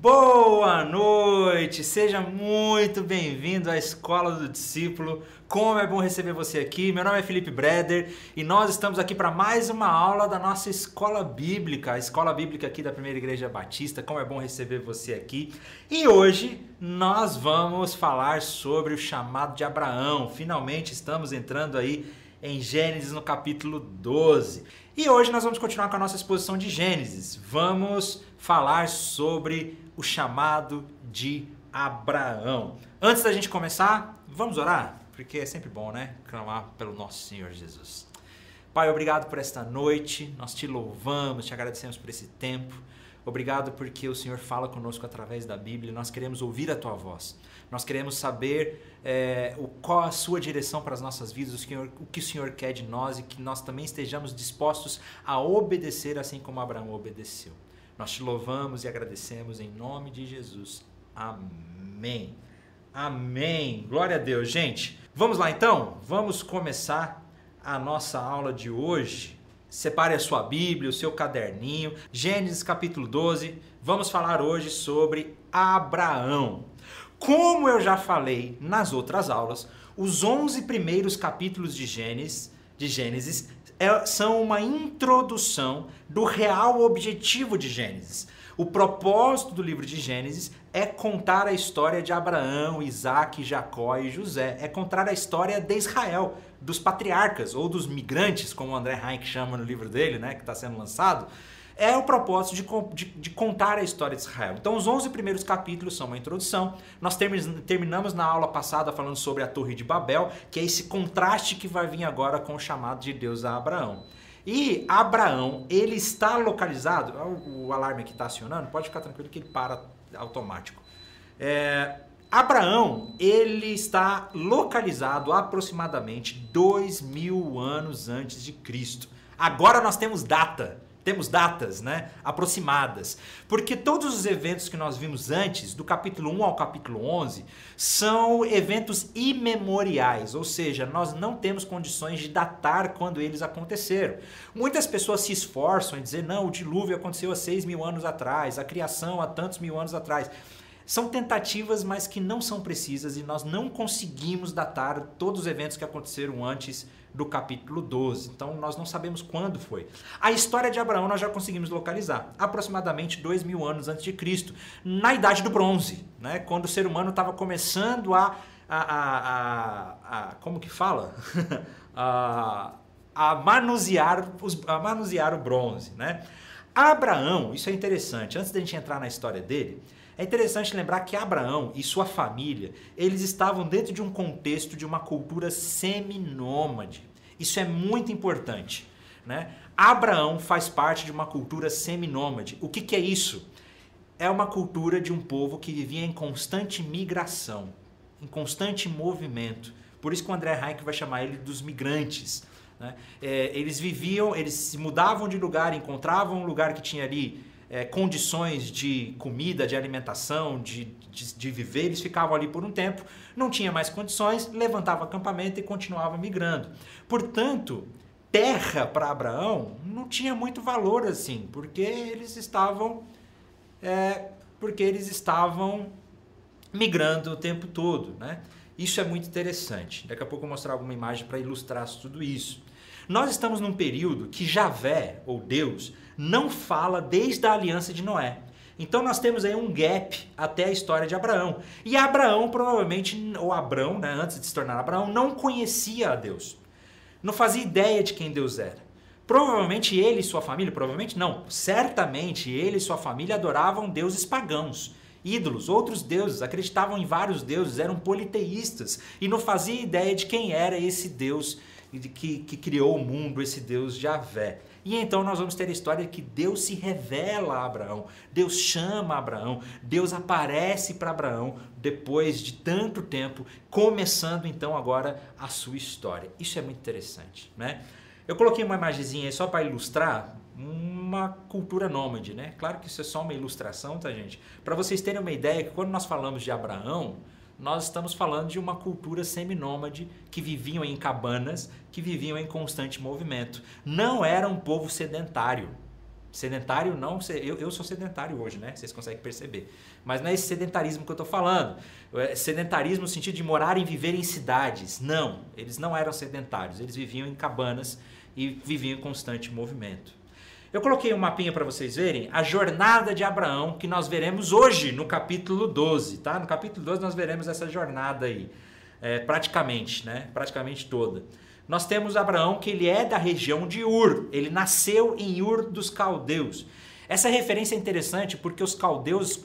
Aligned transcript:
Boa 0.00 0.84
noite! 0.84 1.82
Seja 1.82 2.20
muito 2.20 3.02
bem-vindo 3.02 3.68
à 3.68 3.76
Escola 3.76 4.30
do 4.30 4.48
Discípulo. 4.48 5.24
Como 5.48 5.76
é 5.76 5.88
bom 5.88 6.00
receber 6.00 6.32
você 6.32 6.60
aqui. 6.60 6.92
Meu 6.92 7.02
nome 7.02 7.18
é 7.18 7.22
Felipe 7.22 7.50
Breder 7.50 8.14
e 8.36 8.44
nós 8.44 8.70
estamos 8.70 8.96
aqui 9.00 9.12
para 9.12 9.32
mais 9.32 9.68
uma 9.70 9.88
aula 9.88 10.28
da 10.28 10.38
nossa 10.38 10.70
Escola 10.70 11.24
Bíblica, 11.24 11.94
a 11.94 11.98
Escola 11.98 12.32
Bíblica 12.32 12.68
aqui 12.68 12.80
da 12.80 12.92
Primeira 12.92 13.18
Igreja 13.18 13.48
Batista. 13.48 14.00
Como 14.00 14.20
é 14.20 14.24
bom 14.24 14.38
receber 14.38 14.78
você 14.78 15.14
aqui. 15.14 15.52
E 15.90 16.06
hoje 16.06 16.64
nós 16.80 17.36
vamos 17.36 17.92
falar 17.92 18.40
sobre 18.40 18.94
o 18.94 18.98
chamado 18.98 19.56
de 19.56 19.64
Abraão. 19.64 20.28
Finalmente 20.28 20.92
estamos 20.92 21.32
entrando 21.32 21.76
aí 21.76 22.06
em 22.40 22.60
Gênesis 22.60 23.10
no 23.10 23.20
capítulo 23.20 23.80
12. 23.80 24.62
E 24.96 25.08
hoje 25.08 25.32
nós 25.32 25.42
vamos 25.42 25.58
continuar 25.58 25.88
com 25.88 25.96
a 25.96 25.98
nossa 25.98 26.14
exposição 26.14 26.56
de 26.56 26.70
Gênesis. 26.70 27.34
Vamos 27.34 28.22
falar 28.38 28.88
sobre 28.88 29.87
o 29.98 30.02
chamado 30.02 30.86
de 31.10 31.48
Abraão. 31.72 32.78
Antes 33.02 33.24
da 33.24 33.32
gente 33.32 33.48
começar, 33.48 34.22
vamos 34.28 34.56
orar, 34.56 34.96
porque 35.10 35.38
é 35.38 35.44
sempre 35.44 35.68
bom, 35.68 35.90
né? 35.90 36.14
Clamar 36.28 36.68
pelo 36.78 36.94
nosso 36.94 37.26
Senhor 37.26 37.50
Jesus. 37.50 38.06
Pai, 38.72 38.88
obrigado 38.88 39.28
por 39.28 39.40
esta 39.40 39.64
noite. 39.64 40.32
Nós 40.38 40.54
te 40.54 40.68
louvamos, 40.68 41.46
te 41.46 41.52
agradecemos 41.52 41.96
por 41.96 42.08
esse 42.08 42.28
tempo. 42.28 42.80
Obrigado 43.26 43.72
porque 43.72 44.08
o 44.08 44.14
Senhor 44.14 44.38
fala 44.38 44.68
conosco 44.68 45.04
através 45.04 45.44
da 45.44 45.56
Bíblia. 45.56 45.92
Nós 45.92 46.10
queremos 46.12 46.42
ouvir 46.42 46.70
a 46.70 46.76
tua 46.76 46.94
voz. 46.94 47.36
Nós 47.68 47.84
queremos 47.84 48.16
saber 48.16 49.00
é, 49.04 49.56
o, 49.58 49.66
qual 49.66 50.04
a 50.04 50.12
sua 50.12 50.40
direção 50.40 50.80
para 50.80 50.94
as 50.94 51.00
nossas 51.00 51.32
vidas, 51.32 51.54
o, 51.54 51.58
Senhor, 51.58 51.90
o 51.98 52.06
que 52.06 52.20
o 52.20 52.22
Senhor 52.22 52.52
quer 52.52 52.72
de 52.72 52.84
nós 52.84 53.18
e 53.18 53.24
que 53.24 53.42
nós 53.42 53.60
também 53.60 53.84
estejamos 53.84 54.32
dispostos 54.32 55.00
a 55.26 55.40
obedecer 55.40 56.20
assim 56.20 56.38
como 56.38 56.60
Abraão 56.60 56.92
obedeceu. 56.92 57.52
Nós 57.98 58.12
te 58.12 58.22
louvamos 58.22 58.84
e 58.84 58.88
agradecemos 58.88 59.58
em 59.58 59.68
nome 59.72 60.12
de 60.12 60.24
Jesus. 60.24 60.84
Amém. 61.16 62.36
Amém. 62.94 63.84
Glória 63.88 64.14
a 64.14 64.20
Deus, 64.20 64.48
gente. 64.48 64.96
Vamos 65.12 65.36
lá 65.36 65.50
então? 65.50 65.98
Vamos 66.04 66.40
começar 66.40 67.28
a 67.60 67.76
nossa 67.76 68.20
aula 68.20 68.52
de 68.52 68.70
hoje. 68.70 69.36
Separe 69.68 70.14
a 70.14 70.18
sua 70.20 70.44
Bíblia, 70.44 70.90
o 70.90 70.92
seu 70.92 71.10
caderninho. 71.10 71.92
Gênesis 72.12 72.62
capítulo 72.62 73.08
12. 73.08 73.60
Vamos 73.82 74.10
falar 74.10 74.40
hoje 74.40 74.70
sobre 74.70 75.36
Abraão. 75.50 76.66
Como 77.18 77.68
eu 77.68 77.80
já 77.80 77.96
falei 77.96 78.56
nas 78.60 78.92
outras 78.92 79.28
aulas, 79.28 79.68
os 79.96 80.22
11 80.22 80.62
primeiros 80.62 81.16
capítulos 81.16 81.74
de 81.74 81.84
Gênesis, 81.84 82.54
de 82.76 82.86
Gênesis 82.86 83.48
é, 83.78 84.04
são 84.06 84.42
uma 84.42 84.60
introdução 84.60 85.86
do 86.08 86.24
real 86.24 86.80
objetivo 86.80 87.56
de 87.56 87.68
Gênesis. 87.68 88.26
O 88.56 88.66
propósito 88.66 89.54
do 89.54 89.62
livro 89.62 89.86
de 89.86 90.00
Gênesis 90.00 90.50
é 90.72 90.84
contar 90.84 91.46
a 91.46 91.52
história 91.52 92.02
de 92.02 92.12
Abraão, 92.12 92.82
Isaac, 92.82 93.44
Jacó 93.44 93.96
e 93.96 94.10
José. 94.10 94.56
É 94.60 94.66
contar 94.66 95.08
a 95.08 95.12
história 95.12 95.60
de 95.60 95.76
Israel, 95.76 96.36
dos 96.60 96.78
patriarcas 96.78 97.54
ou 97.54 97.68
dos 97.68 97.86
migrantes, 97.86 98.52
como 98.52 98.72
o 98.72 98.76
André 98.76 99.00
Heinck 99.00 99.24
chama 99.24 99.56
no 99.56 99.62
livro 99.62 99.88
dele, 99.88 100.18
né, 100.18 100.34
que 100.34 100.40
está 100.40 100.56
sendo 100.56 100.76
lançado 100.76 101.28
é 101.78 101.96
o 101.96 102.02
propósito 102.02 102.56
de, 102.56 102.94
de, 102.94 103.04
de, 103.20 103.30
contar 103.30 103.78
a 103.78 103.82
história 103.84 104.16
de 104.16 104.22
Israel. 104.22 104.56
Então, 104.58 104.74
os 104.74 104.88
11 104.88 105.10
primeiros 105.10 105.44
capítulos 105.44 105.96
são 105.96 106.08
uma 106.08 106.18
introdução. 106.18 106.74
Nós 107.00 107.16
terminamos 107.16 108.12
na 108.12 108.24
aula 108.24 108.48
passada 108.48 108.92
falando 108.92 109.14
sobre 109.14 109.44
a 109.44 109.46
Torre 109.46 109.76
de 109.76 109.84
Babel, 109.84 110.32
que 110.50 110.58
é 110.58 110.64
esse 110.64 110.84
contraste 110.84 111.54
que 111.54 111.68
vai 111.68 111.86
vir 111.86 112.02
agora 112.02 112.40
com 112.40 112.56
o 112.56 112.58
chamado 112.58 113.00
de 113.00 113.12
Deus 113.12 113.44
a 113.44 113.56
Abraão. 113.56 114.02
E 114.44 114.84
Abraão, 114.88 115.66
ele 115.70 115.94
está 115.94 116.36
localizado. 116.36 117.12
O, 117.46 117.72
alarme 117.72 118.02
aqui 118.02 118.12
está 118.12 118.26
acionando, 118.26 118.70
pode 118.70 118.88
ficar 118.88 119.00
tranquilo 119.00 119.28
que 119.28 119.38
ele 119.38 119.48
para 119.48 119.80
automático. 120.16 120.82
É, 121.38 122.00
Abraão, 122.28 123.14
ele 123.20 123.66
está 123.66 124.30
localizado 124.34 125.32
aproximadamente 125.32 126.34
dois 126.52 127.00
mil 127.00 127.56
anos 127.56 128.08
antes 128.08 128.42
de 128.42 128.52
Cristo. 128.52 129.08
Agora 129.38 129.80
nós 129.80 129.96
temos 129.96 130.24
data 130.24 130.87
temos 131.04 131.28
datas 131.28 131.80
né, 131.80 132.10
aproximadas. 132.22 133.18
Porque 133.46 133.76
todos 133.76 134.14
os 134.14 134.26
eventos 134.26 134.68
que 134.68 134.76
nós 134.76 134.96
vimos 134.96 135.30
antes, 135.30 135.74
do 135.74 135.84
capítulo 135.84 136.30
1 136.30 136.44
ao 136.44 136.56
capítulo 136.56 137.04
11, 137.04 137.44
são 137.76 138.44
eventos 138.44 139.10
imemoriais, 139.14 140.34
ou 140.34 140.44
seja, 140.44 140.84
nós 140.84 141.14
não 141.14 141.36
temos 141.36 141.64
condições 141.64 142.20
de 142.20 142.28
datar 142.28 142.94
quando 142.94 143.20
eles 143.20 143.42
aconteceram. 143.42 144.16
Muitas 144.54 144.86
pessoas 144.86 145.22
se 145.22 145.32
esforçam 145.32 145.98
em 145.98 146.02
dizer, 146.02 146.22
não, 146.22 146.46
o 146.46 146.50
dilúvio 146.50 146.96
aconteceu 146.96 147.32
há 147.32 147.36
6 147.36 147.64
mil 147.64 147.84
anos 147.84 148.04
atrás, 148.04 148.58
a 148.58 148.64
criação 148.64 149.20
há 149.20 149.26
tantos 149.26 149.58
mil 149.58 149.78
anos 149.78 149.94
atrás. 149.94 150.30
São 150.88 151.06
tentativas, 151.06 151.84
mas 151.84 152.06
que 152.06 152.18
não 152.18 152.40
são 152.40 152.62
precisas 152.62 153.18
e 153.18 153.22
nós 153.22 153.44
não 153.44 153.68
conseguimos 153.68 154.54
datar 154.54 154.98
todos 155.18 155.42
os 155.42 155.46
eventos 155.46 155.76
que 155.76 155.84
aconteceram 155.84 156.42
antes 156.42 156.88
do 157.12 157.26
capítulo 157.26 157.82
12. 157.82 158.30
Então 158.30 158.54
nós 158.56 158.74
não 158.74 158.86
sabemos 158.86 159.20
quando 159.20 159.58
foi. 159.58 159.86
A 160.18 160.32
história 160.32 160.70
de 160.70 160.80
Abraão 160.80 161.06
nós 161.06 161.20
já 161.20 161.28
conseguimos 161.28 161.68
localizar, 161.68 162.32
aproximadamente 162.38 163.20
dois 163.20 163.42
mil 163.42 163.66
anos 163.66 163.86
antes 163.86 164.02
de 164.02 164.14
Cristo, 164.14 164.54
na 164.82 165.12
Idade 165.12 165.42
do 165.42 165.50
Bronze, 165.50 166.06
né? 166.18 166.38
quando 166.38 166.64
o 166.64 166.68
ser 166.68 166.86
humano 166.86 167.10
estava 167.10 167.34
começando 167.34 168.14
a, 168.14 168.38
a, 168.66 168.78
a, 168.78 169.96
a, 170.08 170.34
como 170.36 170.58
que 170.58 170.70
fala? 170.70 171.14
a, 171.94 172.72
a, 173.14 173.34
manusear 173.34 174.26
os, 174.40 174.58
a 174.66 174.78
manusear 174.78 175.34
o 175.34 175.38
bronze. 175.38 175.92
Né? 175.98 176.24
Abraão, 176.74 177.52
isso 177.52 177.68
é 177.68 177.74
interessante, 177.74 178.38
antes 178.38 178.50
da 178.50 178.58
gente 178.58 178.74
entrar 178.74 178.98
na 178.98 179.06
história 179.06 179.42
dele, 179.42 179.82
é 180.18 180.24
interessante 180.24 180.76
lembrar 180.76 181.00
que 181.00 181.14
Abraão 181.14 181.70
e 181.76 181.82
sua 181.82 182.04
família, 182.04 182.72
eles 182.96 183.22
estavam 183.22 183.66
dentro 183.66 183.92
de 183.92 184.02
um 184.02 184.10
contexto 184.10 184.76
de 184.76 184.84
uma 184.84 184.98
cultura 184.98 185.48
seminômade. 185.48 187.08
Isso 187.38 187.60
é 187.60 187.64
muito 187.64 188.10
importante. 188.10 188.84
Né? 189.24 189.54
Abraão 189.76 190.40
faz 190.40 190.68
parte 190.68 191.04
de 191.04 191.12
uma 191.12 191.24
cultura 191.24 191.70
seminômade. 191.70 192.58
O 192.60 192.68
que, 192.68 192.80
que 192.80 192.96
é 192.96 192.98
isso? 192.98 193.48
É 194.18 194.28
uma 194.28 194.48
cultura 194.48 195.00
de 195.00 195.12
um 195.12 195.20
povo 195.20 195.56
que 195.56 195.70
vivia 195.70 196.04
em 196.04 196.12
constante 196.12 196.82
migração, 196.82 197.72
em 198.20 198.26
constante 198.26 198.88
movimento. 198.88 199.72
Por 200.00 200.12
isso 200.12 200.24
que 200.24 200.30
o 200.32 200.34
André 200.34 200.60
Heinck 200.60 200.82
vai 200.82 200.94
chamar 200.94 201.22
ele 201.22 201.36
dos 201.36 201.62
migrantes. 201.62 202.42
Né? 202.80 202.96
É, 203.22 203.56
eles 203.56 203.78
viviam, 203.78 204.34
eles 204.34 204.54
se 204.54 204.78
mudavam 204.78 205.28
de 205.28 205.38
lugar, 205.38 205.72
encontravam 205.74 206.42
um 206.42 206.44
lugar 206.44 206.74
que 206.74 206.82
tinha 206.82 207.04
ali 207.04 207.46
é, 207.70 207.84
condições 207.84 208.70
de 208.70 209.14
comida, 209.18 209.66
de 209.66 209.76
alimentação, 209.76 210.60
de, 210.60 210.86
de, 211.10 211.34
de, 211.34 211.50
viver, 211.50 211.84
eles 211.84 212.00
ficavam 212.00 212.34
ali 212.34 212.48
por 212.48 212.64
um 212.64 212.70
tempo, 212.70 213.04
não 213.36 213.50
tinha 213.50 213.70
mais 213.70 213.90
condições, 213.90 214.50
levantava 214.52 215.04
acampamento 215.04 215.60
e 215.60 215.62
continuava 215.62 216.16
migrando. 216.16 216.70
Portanto, 217.06 217.86
terra 218.32 218.86
para 218.86 219.10
Abraão 219.10 219.76
não 219.84 220.08
tinha 220.08 220.34
muito 220.34 220.62
valor 220.62 221.06
assim, 221.06 221.48
porque 221.52 221.82
eles 221.82 222.36
estavam 222.36 223.02
é, 223.82 224.30
porque 224.58 224.82
eles 224.82 225.08
estavam 225.08 225.92
migrando 226.72 227.30
o 227.30 227.36
tempo 227.36 227.66
todo, 227.66 228.14
né? 228.18 228.40
Isso 228.76 229.00
é 229.00 229.04
muito 229.04 229.26
interessante. 229.26 230.06
Daqui 230.06 230.22
a 230.22 230.26
pouco 230.26 230.44
eu 230.44 230.48
vou 230.48 230.50
mostrar 230.50 230.72
alguma 230.72 230.92
imagem 230.92 231.26
para 231.26 231.38
ilustrar 231.38 231.88
tudo 231.88 232.22
isso. 232.22 232.62
Nós 233.08 233.30
estamos 233.30 233.60
num 233.60 233.72
período 233.72 234.28
que 234.28 234.44
Javé, 234.44 235.22
ou 235.26 235.40
Deus, 235.40 235.92
não 236.18 236.50
fala 236.50 237.00
desde 237.00 237.46
a 237.46 237.52
aliança 237.52 237.94
de 237.94 238.02
Noé. 238.02 238.38
Então 238.76 239.02
nós 239.02 239.20
temos 239.20 239.44
aí 239.44 239.54
um 239.54 239.72
gap 239.72 240.28
até 240.36 240.64
a 240.64 240.70
história 240.72 241.06
de 241.06 241.14
Abraão. 241.14 241.58
E 241.84 241.96
Abraão 241.96 242.48
provavelmente, 242.48 243.32
ou 243.38 243.52
Abraão, 243.52 243.98
né, 243.98 244.12
antes 244.12 244.40
de 244.40 244.46
se 244.46 244.54
tornar 244.54 244.78
Abraão, 244.78 245.06
não 245.06 245.30
conhecia 245.30 246.10
a 246.10 246.16
Deus. 246.16 246.58
Não 247.22 247.32
fazia 247.32 247.62
ideia 247.62 248.02
de 248.02 248.14
quem 248.14 248.32
Deus 248.32 248.58
era. 248.58 248.88
Provavelmente 249.26 249.98
ele 249.98 250.20
e 250.20 250.22
sua 250.22 250.40
família, 250.40 250.72
provavelmente 250.72 251.18
não, 251.18 251.44
certamente 251.48 252.50
ele 252.50 252.78
e 252.78 252.80
sua 252.80 252.96
família 252.96 253.34
adoravam 253.34 253.88
deuses 253.88 254.24
pagãos, 254.24 254.94
ídolos, 255.24 255.68
outros 255.68 256.02
deuses, 256.02 256.40
acreditavam 256.40 256.96
em 256.96 257.04
vários 257.04 257.42
deuses, 257.42 257.78
eram 257.78 257.96
politeístas 257.96 259.00
e 259.20 259.28
não 259.28 259.38
fazia 259.38 259.82
ideia 259.82 260.14
de 260.14 260.26
quem 260.26 260.52
era 260.52 260.78
esse 260.78 261.10
Deus 261.10 261.58
que, 262.14 262.38
que 262.38 262.56
criou 262.56 262.96
o 262.96 263.04
mundo, 263.04 263.42
esse 263.42 263.60
Deus 263.60 263.96
Javé. 263.96 264.60
E 264.88 264.96
então 264.96 265.22
nós 265.22 265.38
vamos 265.38 265.54
ter 265.54 265.68
a 265.68 265.70
história 265.70 266.06
que 266.06 266.22
Deus 266.22 266.62
se 266.62 266.74
revela 266.74 267.58
a 267.58 267.66
Abraão, 267.66 268.06
Deus 268.32 268.54
chama 268.56 269.18
Abraão, 269.18 269.60
Deus 269.82 270.14
aparece 270.14 270.94
para 270.94 271.10
Abraão 271.10 271.56
depois 271.76 272.40
de 272.40 272.54
tanto 272.54 273.02
tempo, 273.02 273.44
começando 273.68 274.46
então 274.46 274.74
agora 274.74 275.22
a 275.38 275.46
sua 275.48 275.76
história. 275.76 276.30
Isso 276.40 276.58
é 276.58 276.62
muito 276.62 276.78
interessante, 276.78 277.52
né? 277.54 277.82
Eu 278.26 278.34
coloquei 278.34 278.64
uma 278.64 278.76
imagenzinha 278.76 279.26
aí 279.26 279.32
só 279.32 279.46
para 279.46 279.62
ilustrar 279.62 280.34
uma 280.56 281.36
cultura 281.50 281.86
nômade, 281.86 282.32
né? 282.32 282.54
Claro 282.56 282.78
que 282.78 282.86
isso 282.86 283.02
é 283.02 283.04
só 283.04 283.20
uma 283.20 283.34
ilustração, 283.34 283.98
tá, 283.98 284.10
gente? 284.10 284.40
Para 284.64 284.74
vocês 284.74 285.02
terem 285.02 285.20
uma 285.20 285.32
ideia 285.32 285.64
que 285.64 285.70
quando 285.70 285.90
nós 285.90 286.06
falamos 286.06 286.42
de 286.42 286.50
Abraão, 286.50 287.18
nós 287.58 287.84
estamos 287.84 288.14
falando 288.14 288.48
de 288.48 288.58
uma 288.58 288.76
cultura 288.76 289.24
seminômade 289.24 290.08
que 290.30 290.40
viviam 290.40 290.84
em 290.84 290.96
cabanas, 290.96 291.70
que 291.90 292.00
viviam 292.00 292.38
em 292.38 292.46
constante 292.46 293.02
movimento. 293.02 293.62
Não 293.84 294.24
era 294.24 294.48
um 294.48 294.56
povo 294.56 294.88
sedentário. 294.88 295.68
Sedentário 296.30 296.96
não. 296.96 297.18
Eu, 297.30 297.56
eu 297.56 297.70
sou 297.70 297.84
sedentário 297.84 298.40
hoje, 298.40 298.58
né? 298.58 298.76
Vocês 298.76 298.92
conseguem 298.92 299.20
perceber. 299.20 299.72
Mas 300.04 300.20
não 300.20 300.30
é 300.30 300.34
esse 300.34 300.46
sedentarismo 300.46 301.04
que 301.04 301.10
eu 301.10 301.14
estou 301.14 301.26
falando. 301.26 301.78
É 302.14 302.36
sedentarismo 302.36 303.02
no 303.02 303.08
sentido 303.08 303.34
de 303.34 303.42
morar 303.42 303.76
e 303.76 303.84
viver 303.84 304.14
em 304.14 304.22
cidades. 304.22 305.00
Não, 305.00 305.40
eles 305.56 305.78
não 305.78 305.96
eram 305.96 306.12
sedentários. 306.12 306.78
Eles 306.78 306.94
viviam 306.94 307.26
em 307.26 307.34
cabanas 307.34 307.98
e 308.36 308.50
viviam 308.64 308.98
em 308.98 309.00
constante 309.00 309.50
movimento. 309.50 310.17
Eu 310.72 310.80
coloquei 310.80 311.14
um 311.14 311.18
mapinha 311.18 311.52
para 311.52 311.64
vocês 311.64 311.96
verem 311.96 312.28
a 312.32 312.42
jornada 312.42 313.14
de 313.14 313.24
Abraão 313.24 313.78
que 313.78 313.86
nós 313.86 314.06
veremos 314.06 314.52
hoje 314.52 314.92
no 314.92 315.06
capítulo 315.06 315.66
12, 315.66 316.18
tá? 316.18 316.38
No 316.38 316.46
capítulo 316.46 316.84
12 316.84 317.00
nós 317.00 317.14
veremos 317.14 317.48
essa 317.48 317.68
jornada 317.68 318.26
aí, 318.26 318.50
é, 319.00 319.18
praticamente, 319.18 320.04
né? 320.04 320.28
Praticamente 320.34 320.86
toda 320.86 321.22
nós 321.68 321.86
temos 321.86 322.16
Abraão 322.16 322.58
que 322.58 322.70
ele 322.70 322.88
é 322.88 323.04
da 323.04 323.18
região 323.18 323.68
de 323.68 323.84
Ur, 323.84 324.26
ele 324.32 324.48
nasceu 324.48 325.14
em 325.18 325.42
Ur 325.42 325.70
dos 325.70 325.90
caldeus. 325.90 326.66
Essa 327.06 327.28
referência 327.28 327.74
é 327.74 327.78
interessante 327.78 328.38
porque 328.38 328.62
os 328.62 328.74
caldeus, 328.74 329.38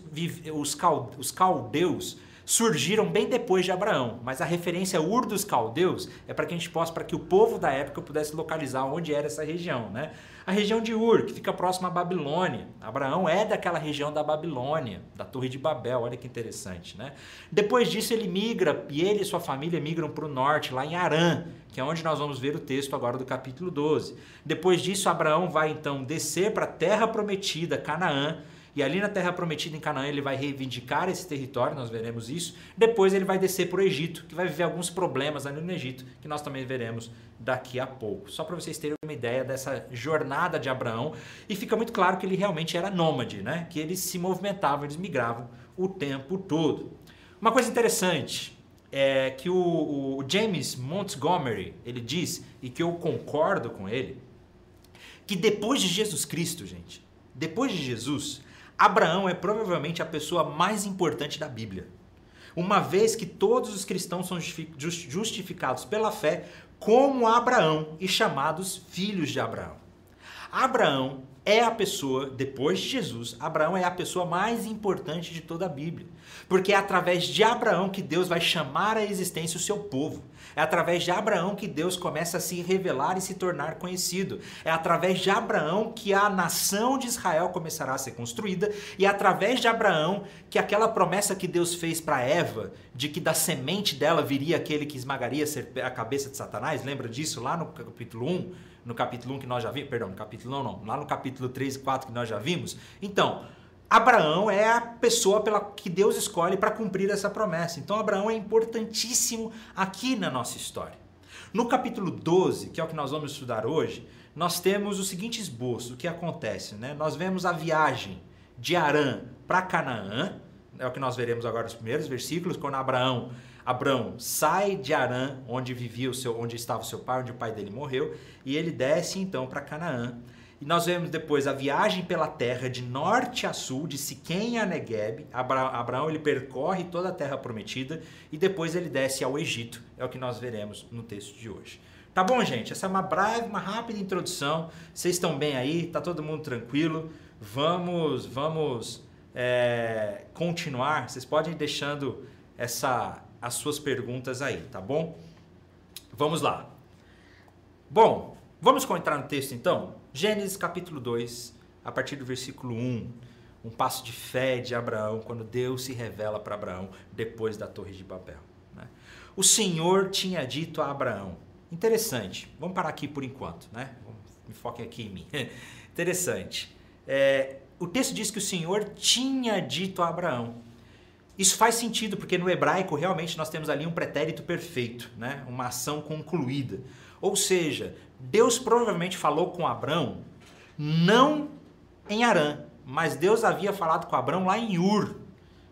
os, 0.53 0.77
os 1.17 1.31
caldeus 1.31 2.17
surgiram 2.45 3.09
bem 3.09 3.27
depois 3.27 3.63
de 3.63 3.71
Abraão, 3.71 4.19
mas 4.23 4.41
a 4.41 4.45
referência 4.45 5.01
Ur 5.01 5.25
dos 5.25 5.45
Caldeus 5.45 6.09
é 6.27 6.33
para 6.33 6.45
que 6.45 6.53
a 6.53 6.57
gente 6.57 6.69
possa, 6.69 6.91
para 6.91 7.03
que 7.03 7.15
o 7.15 7.19
povo 7.19 7.57
da 7.57 7.71
época 7.71 8.01
pudesse 8.01 8.35
localizar 8.35 8.85
onde 8.85 9.13
era 9.13 9.27
essa 9.27 9.43
região, 9.43 9.89
né? 9.89 10.11
A 10.45 10.51
região 10.51 10.81
de 10.81 10.93
Ur, 10.93 11.23
que 11.25 11.33
fica 11.33 11.53
próxima 11.53 11.87
à 11.87 11.91
Babilônia. 11.91 12.67
Abraão 12.81 13.29
é 13.29 13.45
daquela 13.45 13.79
região 13.79 14.11
da 14.11 14.21
Babilônia, 14.21 15.01
da 15.15 15.23
Torre 15.23 15.47
de 15.47 15.57
Babel, 15.57 16.01
olha 16.01 16.17
que 16.17 16.27
interessante, 16.27 16.97
né? 16.97 17.13
Depois 17.49 17.89
disso 17.89 18.13
ele 18.13 18.27
migra, 18.27 18.85
e 18.89 19.01
ele 19.01 19.21
e 19.21 19.25
sua 19.25 19.39
família 19.39 19.79
migram 19.79 20.09
para 20.09 20.25
o 20.25 20.27
norte, 20.27 20.73
lá 20.73 20.85
em 20.85 20.95
Arã, 20.95 21.45
que 21.71 21.79
é 21.79 21.83
onde 21.83 22.03
nós 22.03 22.19
vamos 22.19 22.39
ver 22.39 22.55
o 22.55 22.59
texto 22.59 22.93
agora 22.93 23.17
do 23.17 23.25
capítulo 23.25 23.71
12. 23.71 24.17
Depois 24.45 24.81
disso, 24.81 25.07
Abraão 25.07 25.49
vai 25.49 25.71
então 25.71 26.03
descer 26.03 26.51
para 26.51 26.65
a 26.65 26.67
terra 26.67 27.07
prometida, 27.07 27.77
Canaã, 27.77 28.39
e 28.75 28.81
ali 28.81 28.99
na 28.99 29.07
terra 29.07 29.31
prometida 29.31 29.77
em 29.77 29.79
Canaã 29.79 30.07
ele 30.07 30.21
vai 30.21 30.35
reivindicar 30.35 31.07
esse 31.07 31.27
território, 31.27 31.75
nós 31.75 31.89
veremos 31.89 32.29
isso. 32.29 32.55
Depois 32.75 33.13
ele 33.13 33.23
vai 33.23 33.37
descer 33.37 33.69
para 33.69 33.79
o 33.79 33.83
Egito, 33.83 34.25
que 34.27 34.33
vai 34.33 34.47
viver 34.47 34.63
alguns 34.63 34.89
problemas 34.89 35.45
ali 35.45 35.61
no 35.61 35.71
Egito, 35.71 36.03
que 36.21 36.27
nós 36.27 36.41
também 36.41 36.65
veremos 36.65 37.11
daqui 37.39 37.79
a 37.79 37.85
pouco. 37.85 38.31
Só 38.31 38.43
para 38.43 38.55
vocês 38.55 38.77
terem 38.77 38.95
uma 39.03 39.13
ideia 39.13 39.43
dessa 39.43 39.85
jornada 39.91 40.59
de 40.59 40.69
Abraão. 40.69 41.13
E 41.47 41.55
fica 41.55 41.75
muito 41.75 41.93
claro 41.93 42.17
que 42.17 42.25
ele 42.25 42.35
realmente 42.35 42.75
era 42.75 42.89
nômade, 42.89 43.43
né? 43.43 43.67
que 43.69 43.79
eles 43.79 43.99
se 43.99 44.17
movimentavam, 44.17 44.85
eles 44.85 44.97
migravam 44.97 45.49
o 45.77 45.87
tempo 45.87 46.37
todo. 46.37 46.93
Uma 47.39 47.51
coisa 47.51 47.69
interessante 47.69 48.57
é 48.91 49.31
que 49.31 49.49
o, 49.49 50.17
o 50.17 50.25
James 50.27 50.75
Montgomery 50.75 51.75
ele 51.85 52.01
diz, 52.01 52.43
e 52.61 52.69
que 52.69 52.81
eu 52.81 52.91
concordo 52.93 53.69
com 53.69 53.87
ele, 53.87 54.17
que 55.27 55.35
depois 55.35 55.81
de 55.81 55.87
Jesus 55.87 56.25
Cristo, 56.25 56.65
gente, 56.65 57.05
depois 57.33 57.71
de 57.71 57.81
Jesus, 57.81 58.41
Abraão 58.83 59.29
é 59.29 59.33
provavelmente 59.33 60.01
a 60.01 60.05
pessoa 60.05 60.43
mais 60.43 60.85
importante 60.85 61.39
da 61.39 61.47
Bíblia. 61.47 61.87
Uma 62.53 62.81
vez 62.81 63.15
que 63.15 63.25
todos 63.25 63.73
os 63.73 63.85
cristãos 63.85 64.27
são 64.27 64.37
justificados 64.37 65.85
pela 65.85 66.11
fé 66.11 66.49
como 66.79 67.25
Abraão 67.25 67.95
e 67.97 68.09
chamados 68.09 68.81
filhos 68.89 69.29
de 69.29 69.39
Abraão. 69.39 69.77
Abraão 70.51 71.23
é 71.45 71.61
a 71.61 71.71
pessoa, 71.71 72.29
depois 72.29 72.77
de 72.77 72.89
Jesus, 72.89 73.37
Abraão 73.39 73.77
é 73.77 73.85
a 73.85 73.91
pessoa 73.91 74.25
mais 74.25 74.65
importante 74.65 75.33
de 75.33 75.39
toda 75.39 75.65
a 75.65 75.69
Bíblia. 75.69 76.07
Porque 76.49 76.73
é 76.73 76.75
através 76.75 77.23
de 77.23 77.41
Abraão 77.41 77.87
que 77.87 78.01
Deus 78.01 78.27
vai 78.27 78.41
chamar 78.41 78.97
à 78.97 79.05
existência 79.05 79.55
o 79.55 79.61
seu 79.61 79.77
povo. 79.77 80.21
É 80.55 80.61
através 80.61 81.03
de 81.03 81.11
Abraão 81.11 81.55
que 81.55 81.67
Deus 81.67 81.97
começa 81.97 82.37
a 82.37 82.39
se 82.39 82.61
revelar 82.61 83.17
e 83.17 83.21
se 83.21 83.35
tornar 83.35 83.75
conhecido. 83.75 84.39
É 84.63 84.71
através 84.71 85.19
de 85.19 85.29
Abraão 85.29 85.91
que 85.91 86.13
a 86.13 86.29
nação 86.29 86.97
de 86.97 87.07
Israel 87.07 87.49
começará 87.49 87.93
a 87.93 87.97
ser 87.97 88.11
construída. 88.11 88.71
E 88.97 89.05
é 89.05 89.09
através 89.09 89.59
de 89.59 89.67
Abraão 89.67 90.23
que 90.49 90.59
aquela 90.59 90.87
promessa 90.87 91.35
que 91.35 91.47
Deus 91.47 91.75
fez 91.75 91.99
para 91.99 92.21
Eva, 92.21 92.71
de 92.93 93.09
que 93.09 93.19
da 93.19 93.33
semente 93.33 93.95
dela 93.95 94.21
viria 94.21 94.57
aquele 94.57 94.85
que 94.85 94.97
esmagaria 94.97 95.45
a 95.83 95.89
cabeça 95.89 96.29
de 96.29 96.37
Satanás, 96.37 96.83
lembra 96.83 97.09
disso 97.09 97.41
lá 97.41 97.57
no 97.57 97.67
capítulo 97.67 98.29
1? 98.29 98.73
no 98.85 98.93
capítulo 98.93 99.35
1 99.35 99.39
que 99.39 99.47
nós 99.47 99.63
já 99.63 99.71
vimos, 99.71 99.89
perdão, 99.89 100.09
no 100.09 100.15
capítulo 100.15 100.59
1 100.59 100.63
não, 100.63 100.85
lá 100.85 100.97
no 100.97 101.05
capítulo 101.05 101.49
3 101.49 101.75
e 101.75 101.79
4 101.79 102.07
que 102.07 102.13
nós 102.13 102.27
já 102.27 102.37
vimos. 102.37 102.77
Então, 103.01 103.45
Abraão 103.93 104.49
é 104.49 104.67
a 104.67 104.81
pessoa 104.81 105.41
pela 105.41 105.61
que 105.61 105.87
Deus 105.87 106.17
escolhe 106.17 106.57
para 106.57 106.71
cumprir 106.71 107.11
essa 107.11 107.29
promessa. 107.29 107.79
Então, 107.79 107.99
Abraão 107.99 108.27
é 108.27 108.33
importantíssimo 108.33 109.51
aqui 109.75 110.15
na 110.15 110.31
nossa 110.31 110.57
história. 110.57 110.97
No 111.53 111.67
capítulo 111.67 112.09
12, 112.09 112.71
que 112.71 112.81
é 112.81 112.83
o 112.83 112.87
que 112.87 112.95
nós 112.95 113.11
vamos 113.11 113.33
estudar 113.33 113.67
hoje, 113.67 114.07
nós 114.35 114.59
temos 114.59 114.99
o 114.99 115.03
seguinte 115.03 115.39
esboço: 115.39 115.93
o 115.93 115.95
que 115.95 116.07
acontece? 116.07 116.73
Né? 116.73 116.95
Nós 116.95 117.15
vemos 117.15 117.45
a 117.45 117.51
viagem 117.51 118.19
de 118.57 118.75
Arã 118.75 119.25
para 119.45 119.61
Canaã, 119.61 120.39
é 120.79 120.87
o 120.87 120.91
que 120.91 120.99
nós 120.99 121.15
veremos 121.15 121.45
agora 121.45 121.65
nos 121.65 121.75
primeiros 121.75 122.07
versículos, 122.07 122.57
quando 122.57 122.73
Abraão 122.73 123.29
Abraão 123.63 124.15
sai 124.17 124.75
de 124.75 124.91
Arã, 124.91 125.37
onde 125.47 125.71
vivia 125.71 126.09
o 126.09 126.15
seu, 126.15 126.37
onde 126.37 126.55
estava 126.55 126.81
o 126.81 126.85
seu 126.85 126.97
pai, 126.97 127.21
onde 127.21 127.31
o 127.31 127.35
pai 127.35 127.51
dele 127.51 127.69
morreu, 127.69 128.17
e 128.43 128.57
ele 128.57 128.71
desce 128.71 129.19
então 129.19 129.45
para 129.45 129.61
Canaã. 129.61 130.17
E 130.63 130.65
nós 130.65 130.85
vemos 130.85 131.09
depois 131.09 131.45
a 131.45 131.51
viagem 131.51 132.05
pela 132.05 132.25
terra 132.25 132.69
de 132.69 132.81
norte 132.81 133.45
a 133.45 133.51
sul, 133.51 133.85
de 133.85 133.97
Siquém 133.97 134.57
a 134.57 134.65
Negueb. 134.65 135.27
Abraão 135.33 136.09
ele 136.09 136.19
percorre 136.19 136.85
toda 136.85 137.09
a 137.09 137.11
terra 137.11 137.37
prometida 137.37 138.01
e 138.31 138.37
depois 138.37 138.73
ele 138.73 138.87
desce 138.87 139.25
ao 139.25 139.37
Egito. 139.37 139.83
É 139.97 140.05
o 140.05 140.07
que 140.07 140.17
nós 140.17 140.39
veremos 140.39 140.85
no 140.89 141.03
texto 141.03 141.37
de 141.37 141.49
hoje. 141.49 141.81
Tá 142.13 142.23
bom, 142.23 142.41
gente? 142.45 142.71
Essa 142.71 142.85
é 142.85 142.89
uma 142.89 143.01
breve, 143.01 143.45
uma 143.45 143.59
rápida 143.59 143.99
introdução. 143.99 144.69
Vocês 144.93 145.15
estão 145.15 145.37
bem 145.37 145.57
aí? 145.57 145.87
Tá 145.87 145.99
todo 145.99 146.23
mundo 146.23 146.43
tranquilo? 146.43 147.11
Vamos, 147.41 148.25
vamos 148.25 149.03
é, 149.35 150.21
continuar. 150.33 151.09
Vocês 151.09 151.25
podem 151.25 151.51
ir 151.51 151.57
deixando 151.57 152.25
essa 152.57 153.21
as 153.41 153.55
suas 153.55 153.79
perguntas 153.79 154.41
aí, 154.41 154.61
tá 154.71 154.79
bom? 154.79 155.19
Vamos 156.13 156.41
lá. 156.41 156.69
Bom, 157.89 158.32
vamos 158.63 158.89
entrar 158.89 159.17
no 159.17 159.27
texto 159.27 159.51
então? 159.51 159.95
Gênesis 160.13 160.55
capítulo 160.55 161.01
2, 161.01 161.53
a 161.83 161.91
partir 161.91 162.15
do 162.15 162.23
versículo 162.23 162.73
1. 162.73 163.11
Um 163.65 163.69
passo 163.69 164.05
de 164.05 164.13
fé 164.13 164.59
de 164.59 164.73
Abraão, 164.73 165.19
quando 165.19 165.43
Deus 165.43 165.83
se 165.83 165.91
revela 165.91 166.39
para 166.39 166.55
Abraão 166.55 166.89
depois 167.11 167.57
da 167.57 167.67
Torre 167.67 167.91
de 167.91 168.05
Babel. 168.05 168.39
Né? 168.73 168.87
O 169.35 169.43
Senhor 169.43 170.09
tinha 170.11 170.45
dito 170.45 170.81
a 170.81 170.89
Abraão. 170.89 171.35
Interessante, 171.69 172.53
vamos 172.57 172.73
parar 172.73 172.87
aqui 172.87 173.05
por 173.05 173.21
enquanto, 173.23 173.67
né? 173.73 173.95
Me 174.47 174.53
foquem 174.53 174.85
aqui 174.85 175.03
em 175.03 175.09
mim. 175.09 175.27
Interessante. 175.91 176.73
É, 177.05 177.57
o 177.77 177.85
texto 177.85 178.13
diz 178.13 178.31
que 178.31 178.37
o 178.37 178.41
Senhor 178.41 178.93
tinha 178.95 179.59
dito 179.59 180.01
a 180.01 180.07
Abraão. 180.07 180.55
Isso 181.37 181.57
faz 181.57 181.75
sentido, 181.75 182.15
porque 182.15 182.37
no 182.37 182.49
hebraico 182.49 182.95
realmente 182.95 183.37
nós 183.37 183.49
temos 183.49 183.69
ali 183.69 183.85
um 183.85 183.91
pretérito 183.91 184.43
perfeito, 184.43 185.11
né? 185.17 185.43
uma 185.49 185.67
ação 185.67 186.01
concluída. 186.01 186.79
Ou 187.19 187.37
seja, 187.37 187.95
Deus 188.23 188.57
provavelmente 188.57 189.17
falou 189.17 189.51
com 189.51 189.67
Abraão 189.67 190.19
não 190.77 191.49
em 192.09 192.23
Arã, 192.23 192.59
mas 192.85 193.15
Deus 193.15 193.43
havia 193.43 193.73
falado 193.73 194.07
com 194.07 194.15
Abraão 194.15 194.45
lá 194.45 194.57
em 194.57 194.77
Ur, 194.77 195.15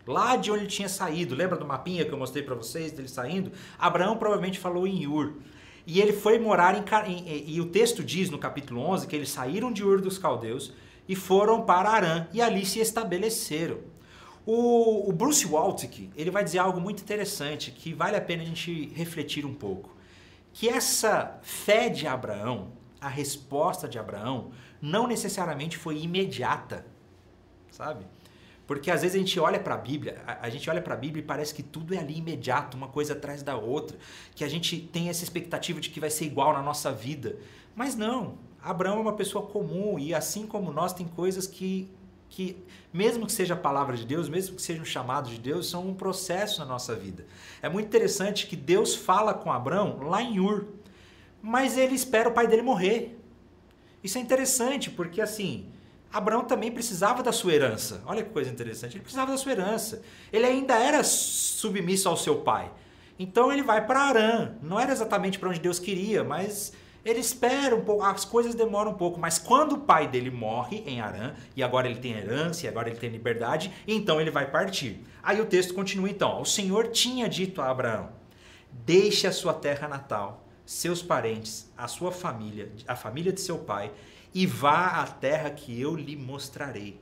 lá 0.06 0.36
de 0.36 0.50
onde 0.50 0.60
ele 0.60 0.68
tinha 0.68 0.88
saído. 0.88 1.34
Lembra 1.34 1.56
do 1.56 1.64
mapinha 1.64 2.04
que 2.04 2.12
eu 2.12 2.18
mostrei 2.18 2.42
para 2.42 2.54
vocês 2.54 2.92
dele 2.92 3.08
saindo? 3.08 3.52
Abraão 3.78 4.16
provavelmente 4.16 4.58
falou 4.58 4.86
em 4.86 5.06
Ur. 5.06 5.34
E 5.86 6.00
ele 6.00 6.12
foi 6.12 6.38
morar 6.38 6.76
em, 6.76 6.84
em, 7.10 7.50
e 7.50 7.60
o 7.60 7.66
texto 7.66 8.04
diz 8.04 8.30
no 8.30 8.38
capítulo 8.38 8.80
11 8.82 9.06
que 9.06 9.16
eles 9.16 9.30
saíram 9.30 9.72
de 9.72 9.82
Ur 9.82 10.00
dos 10.00 10.18
caldeus 10.18 10.72
e 11.08 11.16
foram 11.16 11.62
para 11.62 11.90
Arã 11.90 12.28
e 12.32 12.40
ali 12.40 12.64
se 12.64 12.78
estabeleceram. 12.78 13.78
O, 14.44 15.08
o 15.08 15.12
Bruce 15.12 15.46
Waltke, 15.46 16.10
ele 16.16 16.30
vai 16.30 16.44
dizer 16.44 16.58
algo 16.58 16.80
muito 16.80 17.02
interessante 17.02 17.70
que 17.70 17.92
vale 17.92 18.16
a 18.16 18.20
pena 18.20 18.42
a 18.42 18.46
gente 18.46 18.92
refletir 18.94 19.44
um 19.44 19.54
pouco. 19.54 19.90
Que 20.52 20.68
essa 20.68 21.38
fé 21.42 21.88
de 21.88 22.06
Abraão, 22.06 22.72
a 23.00 23.08
resposta 23.08 23.88
de 23.88 23.98
Abraão, 23.98 24.50
não 24.80 25.06
necessariamente 25.06 25.76
foi 25.76 25.98
imediata, 25.98 26.84
sabe? 27.70 28.04
Porque 28.66 28.90
às 28.90 29.02
vezes 29.02 29.16
a 29.16 29.18
gente 29.18 29.38
olha 29.40 29.58
para 29.58 29.74
a 29.74 29.78
Bíblia, 29.78 30.22
a, 30.26 30.48
gente 30.48 30.68
olha 30.70 30.80
para 30.80 30.94
a 30.94 30.96
Bíblia 30.96 31.22
e 31.22 31.26
parece 31.26 31.54
que 31.54 31.62
tudo 31.62 31.94
é 31.94 31.98
ali 31.98 32.18
imediato, 32.18 32.76
uma 32.76 32.88
coisa 32.88 33.12
atrás 33.12 33.42
da 33.42 33.56
outra, 33.56 33.98
que 34.34 34.44
a 34.44 34.48
gente 34.48 34.78
tem 34.78 35.08
essa 35.08 35.24
expectativa 35.24 35.80
de 35.80 35.90
que 35.90 36.00
vai 36.00 36.10
ser 36.10 36.26
igual 36.26 36.52
na 36.52 36.62
nossa 36.62 36.92
vida. 36.92 37.38
Mas 37.74 37.96
não, 37.96 38.38
Abraão 38.62 38.98
é 38.98 39.00
uma 39.00 39.14
pessoa 39.14 39.46
comum 39.46 39.98
e 39.98 40.14
assim 40.14 40.46
como 40.46 40.72
nós 40.72 40.92
tem 40.92 41.06
coisas 41.06 41.46
que 41.46 41.90
que, 42.32 42.56
mesmo 42.90 43.26
que 43.26 43.32
seja 43.32 43.52
a 43.52 43.56
palavra 43.56 43.94
de 43.94 44.06
Deus, 44.06 44.26
mesmo 44.26 44.56
que 44.56 44.62
seja 44.62 44.80
um 44.80 44.86
chamado 44.86 45.28
de 45.28 45.38
Deus, 45.38 45.68
são 45.68 45.86
um 45.86 45.94
processo 45.94 46.60
na 46.60 46.64
nossa 46.64 46.96
vida. 46.96 47.26
É 47.60 47.68
muito 47.68 47.86
interessante 47.86 48.46
que 48.46 48.56
Deus 48.56 48.94
fala 48.94 49.34
com 49.34 49.52
Abraão 49.52 49.98
lá 50.02 50.22
em 50.22 50.40
Ur, 50.40 50.64
mas 51.42 51.76
ele 51.76 51.94
espera 51.94 52.30
o 52.30 52.32
pai 52.32 52.46
dele 52.46 52.62
morrer. 52.62 53.18
Isso 54.02 54.16
é 54.16 54.20
interessante, 54.22 54.90
porque 54.90 55.20
assim, 55.20 55.68
Abraão 56.10 56.42
também 56.42 56.72
precisava 56.72 57.22
da 57.22 57.32
sua 57.32 57.52
herança. 57.52 58.02
Olha 58.06 58.24
que 58.24 58.30
coisa 58.30 58.50
interessante, 58.50 58.94
ele 58.96 59.02
precisava 59.02 59.30
da 59.30 59.36
sua 59.36 59.52
herança. 59.52 60.02
Ele 60.32 60.46
ainda 60.46 60.74
era 60.74 61.04
submisso 61.04 62.08
ao 62.08 62.16
seu 62.16 62.36
pai. 62.40 62.72
Então 63.18 63.52
ele 63.52 63.62
vai 63.62 63.86
para 63.86 64.00
Arã. 64.00 64.54
Não 64.62 64.80
era 64.80 64.90
exatamente 64.90 65.38
para 65.38 65.50
onde 65.50 65.60
Deus 65.60 65.78
queria, 65.78 66.24
mas 66.24 66.72
Ele 67.04 67.18
espera 67.18 67.74
um 67.74 67.84
pouco, 67.84 68.04
as 68.04 68.24
coisas 68.24 68.54
demoram 68.54 68.92
um 68.92 68.94
pouco, 68.94 69.18
mas 69.18 69.36
quando 69.36 69.72
o 69.72 69.80
pai 69.80 70.06
dele 70.06 70.30
morre 70.30 70.84
em 70.86 71.00
Arã, 71.00 71.34
e 71.56 71.62
agora 71.62 71.88
ele 71.88 71.98
tem 71.98 72.12
herança, 72.12 72.64
e 72.64 72.68
agora 72.68 72.88
ele 72.88 72.98
tem 72.98 73.10
liberdade, 73.10 73.72
então 73.88 74.20
ele 74.20 74.30
vai 74.30 74.48
partir. 74.48 75.04
Aí 75.20 75.40
o 75.40 75.46
texto 75.46 75.74
continua 75.74 76.08
então: 76.08 76.40
O 76.40 76.46
Senhor 76.46 76.88
tinha 76.88 77.28
dito 77.28 77.60
a 77.60 77.70
Abraão: 77.70 78.10
Deixe 78.70 79.26
a 79.26 79.32
sua 79.32 79.52
terra 79.52 79.88
natal, 79.88 80.46
seus 80.64 81.02
parentes, 81.02 81.70
a 81.76 81.88
sua 81.88 82.12
família, 82.12 82.70
a 82.86 82.94
família 82.94 83.32
de 83.32 83.40
seu 83.40 83.58
pai, 83.58 83.90
e 84.32 84.46
vá 84.46 85.02
à 85.02 85.06
terra 85.06 85.50
que 85.50 85.80
eu 85.80 85.96
lhe 85.96 86.16
mostrarei. 86.16 87.00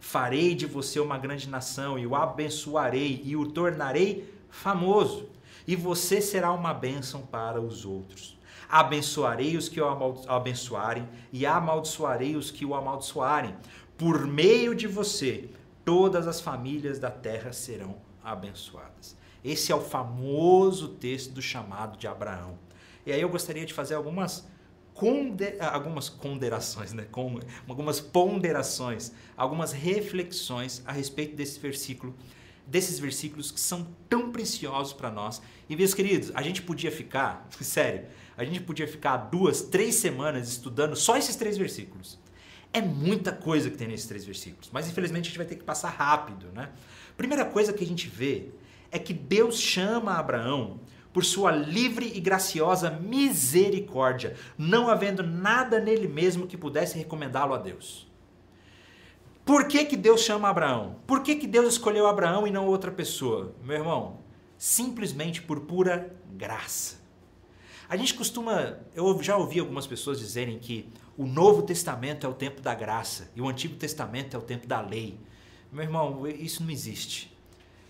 Farei 0.00 0.54
de 0.56 0.66
você 0.66 0.98
uma 0.98 1.18
grande 1.18 1.48
nação 1.48 1.98
e 1.98 2.06
o 2.06 2.14
abençoarei 2.14 3.22
e 3.24 3.36
o 3.36 3.46
tornarei 3.46 4.32
famoso, 4.50 5.28
e 5.66 5.76
você 5.76 6.20
será 6.20 6.52
uma 6.52 6.74
bênção 6.74 7.22
para 7.22 7.60
os 7.60 7.84
outros. 7.84 8.36
Abençoarei 8.68 9.56
os 9.56 9.68
que 9.68 9.80
o 9.80 9.86
abençoarem 10.28 11.08
e 11.32 11.46
amaldiçoarei 11.46 12.36
os 12.36 12.50
que 12.50 12.64
o 12.64 12.74
amaldiçoarem. 12.74 13.54
Por 13.96 14.26
meio 14.26 14.74
de 14.74 14.86
você, 14.86 15.48
todas 15.84 16.26
as 16.26 16.40
famílias 16.40 16.98
da 16.98 17.10
terra 17.10 17.52
serão 17.52 17.96
abençoadas. 18.22 19.16
Esse 19.44 19.70
é 19.70 19.74
o 19.74 19.80
famoso 19.80 20.88
texto 20.88 21.32
do 21.32 21.40
chamado 21.40 21.96
de 21.96 22.08
Abraão. 22.08 22.58
E 23.06 23.12
aí 23.12 23.20
eu 23.20 23.28
gostaria 23.28 23.64
de 23.64 23.72
fazer 23.72 23.94
algumas 23.94 24.48
algumas 25.60 26.08
ponderações, 26.08 26.92
né? 26.92 27.06
Com, 27.12 27.38
algumas 27.68 28.00
ponderações, 28.00 29.12
algumas 29.36 29.70
reflexões 29.70 30.82
a 30.86 30.92
respeito 30.92 31.36
desse 31.36 31.60
versículo, 31.60 32.14
desses 32.66 32.98
versículos 32.98 33.50
que 33.50 33.60
são 33.60 33.86
tão 34.08 34.32
preciosos 34.32 34.92
para 34.92 35.10
nós. 35.10 35.40
E 35.68 35.76
meus 35.76 35.94
queridos, 35.94 36.32
a 36.34 36.42
gente 36.42 36.62
podia 36.62 36.90
ficar, 36.90 37.46
sério, 37.60 38.06
a 38.36 38.44
gente 38.44 38.60
podia 38.60 38.88
ficar 38.88 39.16
duas, 39.16 39.62
três 39.62 39.94
semanas 39.94 40.48
estudando 40.48 40.96
só 40.96 41.16
esses 41.16 41.36
três 41.36 41.56
versículos. 41.56 42.18
É 42.72 42.82
muita 42.82 43.32
coisa 43.32 43.70
que 43.70 43.76
tem 43.76 43.88
nesses 43.88 44.06
três 44.06 44.24
versículos, 44.24 44.68
mas 44.72 44.88
infelizmente 44.88 45.24
a 45.24 45.28
gente 45.28 45.38
vai 45.38 45.46
ter 45.46 45.56
que 45.56 45.64
passar 45.64 45.88
rápido, 45.88 46.48
né? 46.52 46.70
Primeira 47.16 47.44
coisa 47.44 47.72
que 47.72 47.82
a 47.82 47.86
gente 47.86 48.08
vê 48.08 48.50
é 48.90 48.98
que 48.98 49.14
Deus 49.14 49.58
chama 49.58 50.12
Abraão 50.12 50.80
por 51.12 51.24
sua 51.24 51.50
livre 51.50 52.12
e 52.14 52.20
graciosa 52.20 52.90
misericórdia, 52.90 54.36
não 54.58 54.90
havendo 54.90 55.22
nada 55.22 55.80
nele 55.80 56.06
mesmo 56.06 56.46
que 56.46 56.58
pudesse 56.58 56.98
recomendá-lo 56.98 57.54
a 57.54 57.58
Deus. 57.58 58.06
Por 59.46 59.68
que, 59.68 59.84
que 59.84 59.96
Deus 59.96 60.22
chama 60.22 60.48
Abraão? 60.48 60.96
Por 61.06 61.22
que, 61.22 61.36
que 61.36 61.46
Deus 61.46 61.74
escolheu 61.74 62.08
Abraão 62.08 62.48
e 62.48 62.50
não 62.50 62.66
outra 62.66 62.90
pessoa? 62.90 63.54
Meu 63.62 63.76
irmão, 63.76 64.18
simplesmente 64.58 65.40
por 65.40 65.60
pura 65.60 66.12
graça. 66.32 66.96
A 67.88 67.96
gente 67.96 68.14
costuma, 68.14 68.80
eu 68.92 69.22
já 69.22 69.36
ouvi 69.36 69.60
algumas 69.60 69.86
pessoas 69.86 70.18
dizerem 70.18 70.58
que 70.58 70.92
o 71.16 71.24
Novo 71.24 71.62
Testamento 71.62 72.26
é 72.26 72.28
o 72.28 72.34
tempo 72.34 72.60
da 72.60 72.74
graça 72.74 73.30
e 73.36 73.40
o 73.40 73.48
Antigo 73.48 73.76
Testamento 73.76 74.34
é 74.34 74.38
o 74.40 74.42
tempo 74.42 74.66
da 74.66 74.80
lei. 74.80 75.16
Meu 75.70 75.84
irmão, 75.84 76.26
isso 76.26 76.64
não 76.64 76.70
existe. 76.72 77.32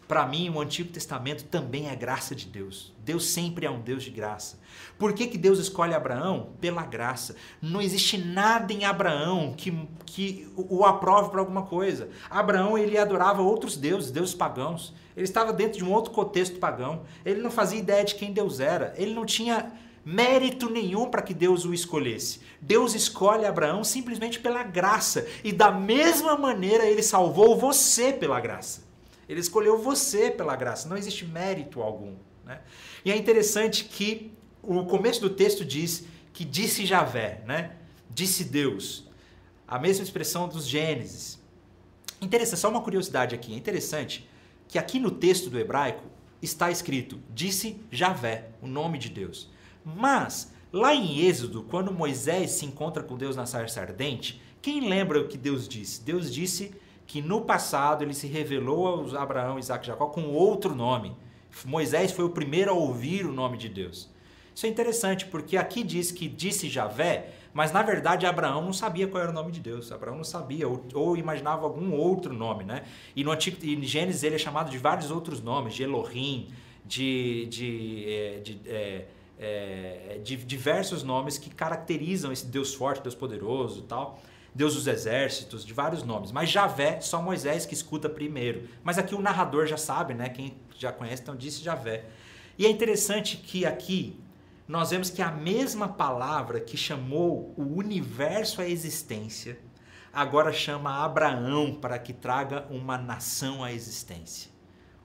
Para 0.09 0.25
mim, 0.25 0.49
o 0.51 0.61
Antigo 0.61 0.93
Testamento 0.93 1.45
também 1.45 1.89
é 1.89 1.97
graça 1.97 2.33
de 2.33 2.47
Deus. 2.47 2.95
Deus 3.05 3.27
sempre 3.27 3.67
é 3.67 3.71
um 3.71 3.81
Deus 3.81 4.05
de 4.05 4.11
graça. 4.11 4.57
Por 4.97 5.13
que, 5.13 5.27
que 5.27 5.37
Deus 5.37 5.59
escolhe 5.59 5.95
Abraão? 5.95 6.51
Pela 6.61 6.85
graça. 6.85 7.35
Não 7.61 7.83
existe 7.83 8.17
nada 8.17 8.73
em 8.73 8.85
Abraão 8.85 9.53
que, 9.57 9.77
que 10.05 10.49
o 10.55 10.85
aprove 10.85 11.31
para 11.31 11.41
alguma 11.41 11.63
coisa. 11.63 12.09
Abraão 12.31 12.79
ele 12.79 12.97
adorava 12.97 13.43
outros 13.43 13.77
deuses, 13.77 14.13
deuses 14.13 14.35
pagãos. 14.35 14.95
Ele 15.17 15.25
estava 15.25 15.53
dentro 15.53 15.79
de 15.79 15.85
um 15.85 15.93
outro 15.93 16.13
contexto 16.13 16.61
pagão. 16.61 17.03
Ele 17.25 17.41
não 17.41 17.51
fazia 17.51 17.81
ideia 17.81 18.05
de 18.05 18.15
quem 18.15 18.33
Deus 18.33 18.61
era. 18.61 18.95
Ele 18.97 19.13
não 19.13 19.27
tinha 19.27 19.73
mérito 20.05 20.71
nenhum 20.71 21.11
para 21.11 21.21
que 21.21 21.35
Deus 21.35 21.65
o 21.65 21.75
escolhesse. 21.75 22.41
Deus 22.61 22.95
escolhe 22.95 23.45
Abraão 23.45 23.83
simplesmente 23.83 24.39
pela 24.39 24.63
graça. 24.63 25.27
E 25.43 25.51
da 25.51 25.73
mesma 25.73 26.37
maneira 26.39 26.87
ele 26.87 27.03
salvou 27.03 27.59
você 27.59 28.13
pela 28.13 28.39
graça. 28.39 28.86
Ele 29.29 29.41
escolheu 29.41 29.79
você 29.79 30.31
pela 30.31 30.55
graça, 30.57 30.89
não 30.89 30.97
existe 30.97 31.25
mérito 31.25 31.83
algum. 31.83 32.15
Né? 32.45 32.61
E 33.05 33.11
é 33.11 33.17
interessante 33.17 33.85
que 33.85 34.33
o 34.63 34.85
começo 34.85 35.21
do 35.21 35.31
texto 35.31 35.65
diz 35.65 36.05
que 36.33 36.45
disse 36.45 36.87
Javé, 36.87 37.43
né? 37.47 37.77
disse 38.11 38.45
Deus. 38.45 39.09
A 39.67 39.79
mesma 39.79 40.05
expressão 40.05 40.49
dos 40.49 40.67
Gênesis. 40.67 41.43
Interessante, 42.21 42.61
só 42.61 42.69
uma 42.69 42.83
curiosidade 42.83 43.35
aqui. 43.35 43.53
É 43.53 43.57
interessante 43.57 44.29
que 44.69 44.79
aqui 44.79 44.99
no 44.99 45.11
texto 45.11 45.51
do 45.51 45.59
hebraico 45.59 46.05
está 46.41 46.71
escrito 46.71 47.19
disse 47.31 47.81
Javé, 47.91 48.51
o 48.63 48.67
nome 48.67 48.99
de 48.99 49.09
Deus. 49.09 49.51
Mas 49.85 50.53
lá 50.73 50.95
em 50.95 51.21
Êxodo, 51.21 51.63
quando 51.65 51.93
Moisés 51.93 52.53
se 52.53 52.67
encontra 52.67 53.03
com 53.03 53.17
Deus 53.17 53.37
na 53.37 53.47
sarça 53.47 53.81
ardente, 53.81 54.41
quem 54.63 54.89
lembra 54.89 55.21
o 55.21 55.29
que 55.29 55.39
Deus 55.39 55.69
disse? 55.69 56.03
Deus 56.03 56.33
disse 56.33 56.75
que 57.07 57.23
no 57.23 57.43
passado 57.43 58.03
ele 58.03 58.15
se 58.15 58.27
revelou 58.27 59.07
a 59.17 59.23
Abraão, 59.23 59.59
Isaac 59.59 59.85
e 59.85 59.87
Jacó 59.87 60.07
com 60.07 60.25
outro 60.25 60.75
nome. 60.75 61.17
Moisés 61.65 62.13
foi 62.13 62.25
o 62.25 62.31
primeiro 62.31 62.71
a 62.71 62.75
ouvir 62.75 63.25
o 63.25 63.33
nome 63.33 63.57
de 63.57 63.69
Deus. 63.69 64.11
Isso 64.55 64.67
é 64.67 64.69
interessante, 64.69 65.27
porque 65.27 65.57
aqui 65.57 65.83
diz 65.83 66.11
que 66.11 66.29
disse 66.29 66.69
Javé, 66.69 67.31
mas 67.53 67.73
na 67.73 67.83
verdade 67.83 68.27
Abraão 68.27 68.63
não 68.63 68.73
sabia 68.73 69.07
qual 69.07 69.23
era 69.23 69.31
o 69.31 69.35
nome 69.35 69.53
de 69.53 69.61
Deus. 69.61 69.93
Abraão 69.93 70.17
não 70.17 70.25
sabia, 70.25 70.67
ou, 70.67 70.85
ou 70.95 71.17
imaginava 71.17 71.65
algum 71.65 71.93
outro 71.93 72.33
nome, 72.33 72.65
né? 72.65 72.83
E 73.15 73.23
no 73.23 73.31
Antigo, 73.31 73.59
em 73.65 73.83
Gênesis 73.83 74.23
ele 74.23 74.35
é 74.35 74.39
chamado 74.39 74.71
de 74.71 74.79
vários 74.79 75.11
outros 75.11 75.43
nomes, 75.43 75.75
de 75.75 75.83
Elohim, 75.83 76.49
de, 76.87 77.47
de, 77.47 78.05
é, 78.09 78.41
de, 78.43 78.61
é, 78.67 79.07
é, 79.39 80.21
de 80.25 80.37
diversos 80.37 81.03
nomes 81.03 81.37
que 81.37 81.51
caracterizam 81.51 82.33
esse 82.33 82.47
Deus 82.47 82.75
forte, 82.75 83.03
Deus 83.03 83.15
poderoso 83.15 83.81
e 83.81 83.83
tal. 83.83 84.21
Deus 84.57 84.75
dos 84.75 84.87
exércitos, 84.87 85.67
de 85.67 85.75
vários 85.75 86.03
nomes. 86.03 86.33
Mas 86.33 86.49
Javé, 86.49 86.99
só 87.03 87.21
Moisés 87.21 87.67
que 87.67 87.75
escuta 87.75 88.09
primeiro. 88.09 88.67
Mas 88.83 88.97
aqui 88.97 89.15
o 89.15 89.21
narrador 89.21 89.67
já 89.67 89.77
sabe, 89.77 90.15
né? 90.15 90.31
Quem 90.31 90.57
já 90.79 90.91
conhece, 90.91 91.21
então 91.21 91.37
disse 91.37 91.63
Javé. 91.63 92.07
E 92.59 92.65
é 92.65 92.71
interessante 92.71 93.37
que 93.37 93.67
aqui 93.67 94.19
nós 94.67 94.91
vemos 94.91 95.11
que 95.11 95.21
a 95.21 95.31
mesma 95.31 95.89
palavra 95.89 96.59
que 96.59 96.75
chamou 96.75 97.55
o 97.55 97.77
universo 97.77 98.63
à 98.63 98.67
existência, 98.67 99.59
agora 100.11 100.51
chama 100.55 101.05
Abraão 101.05 101.75
para 101.75 101.99
que 101.99 102.15
traga 102.15 102.67
uma 102.71 102.97
nação 102.97 103.63
à 103.63 103.71
existência. 103.71 104.51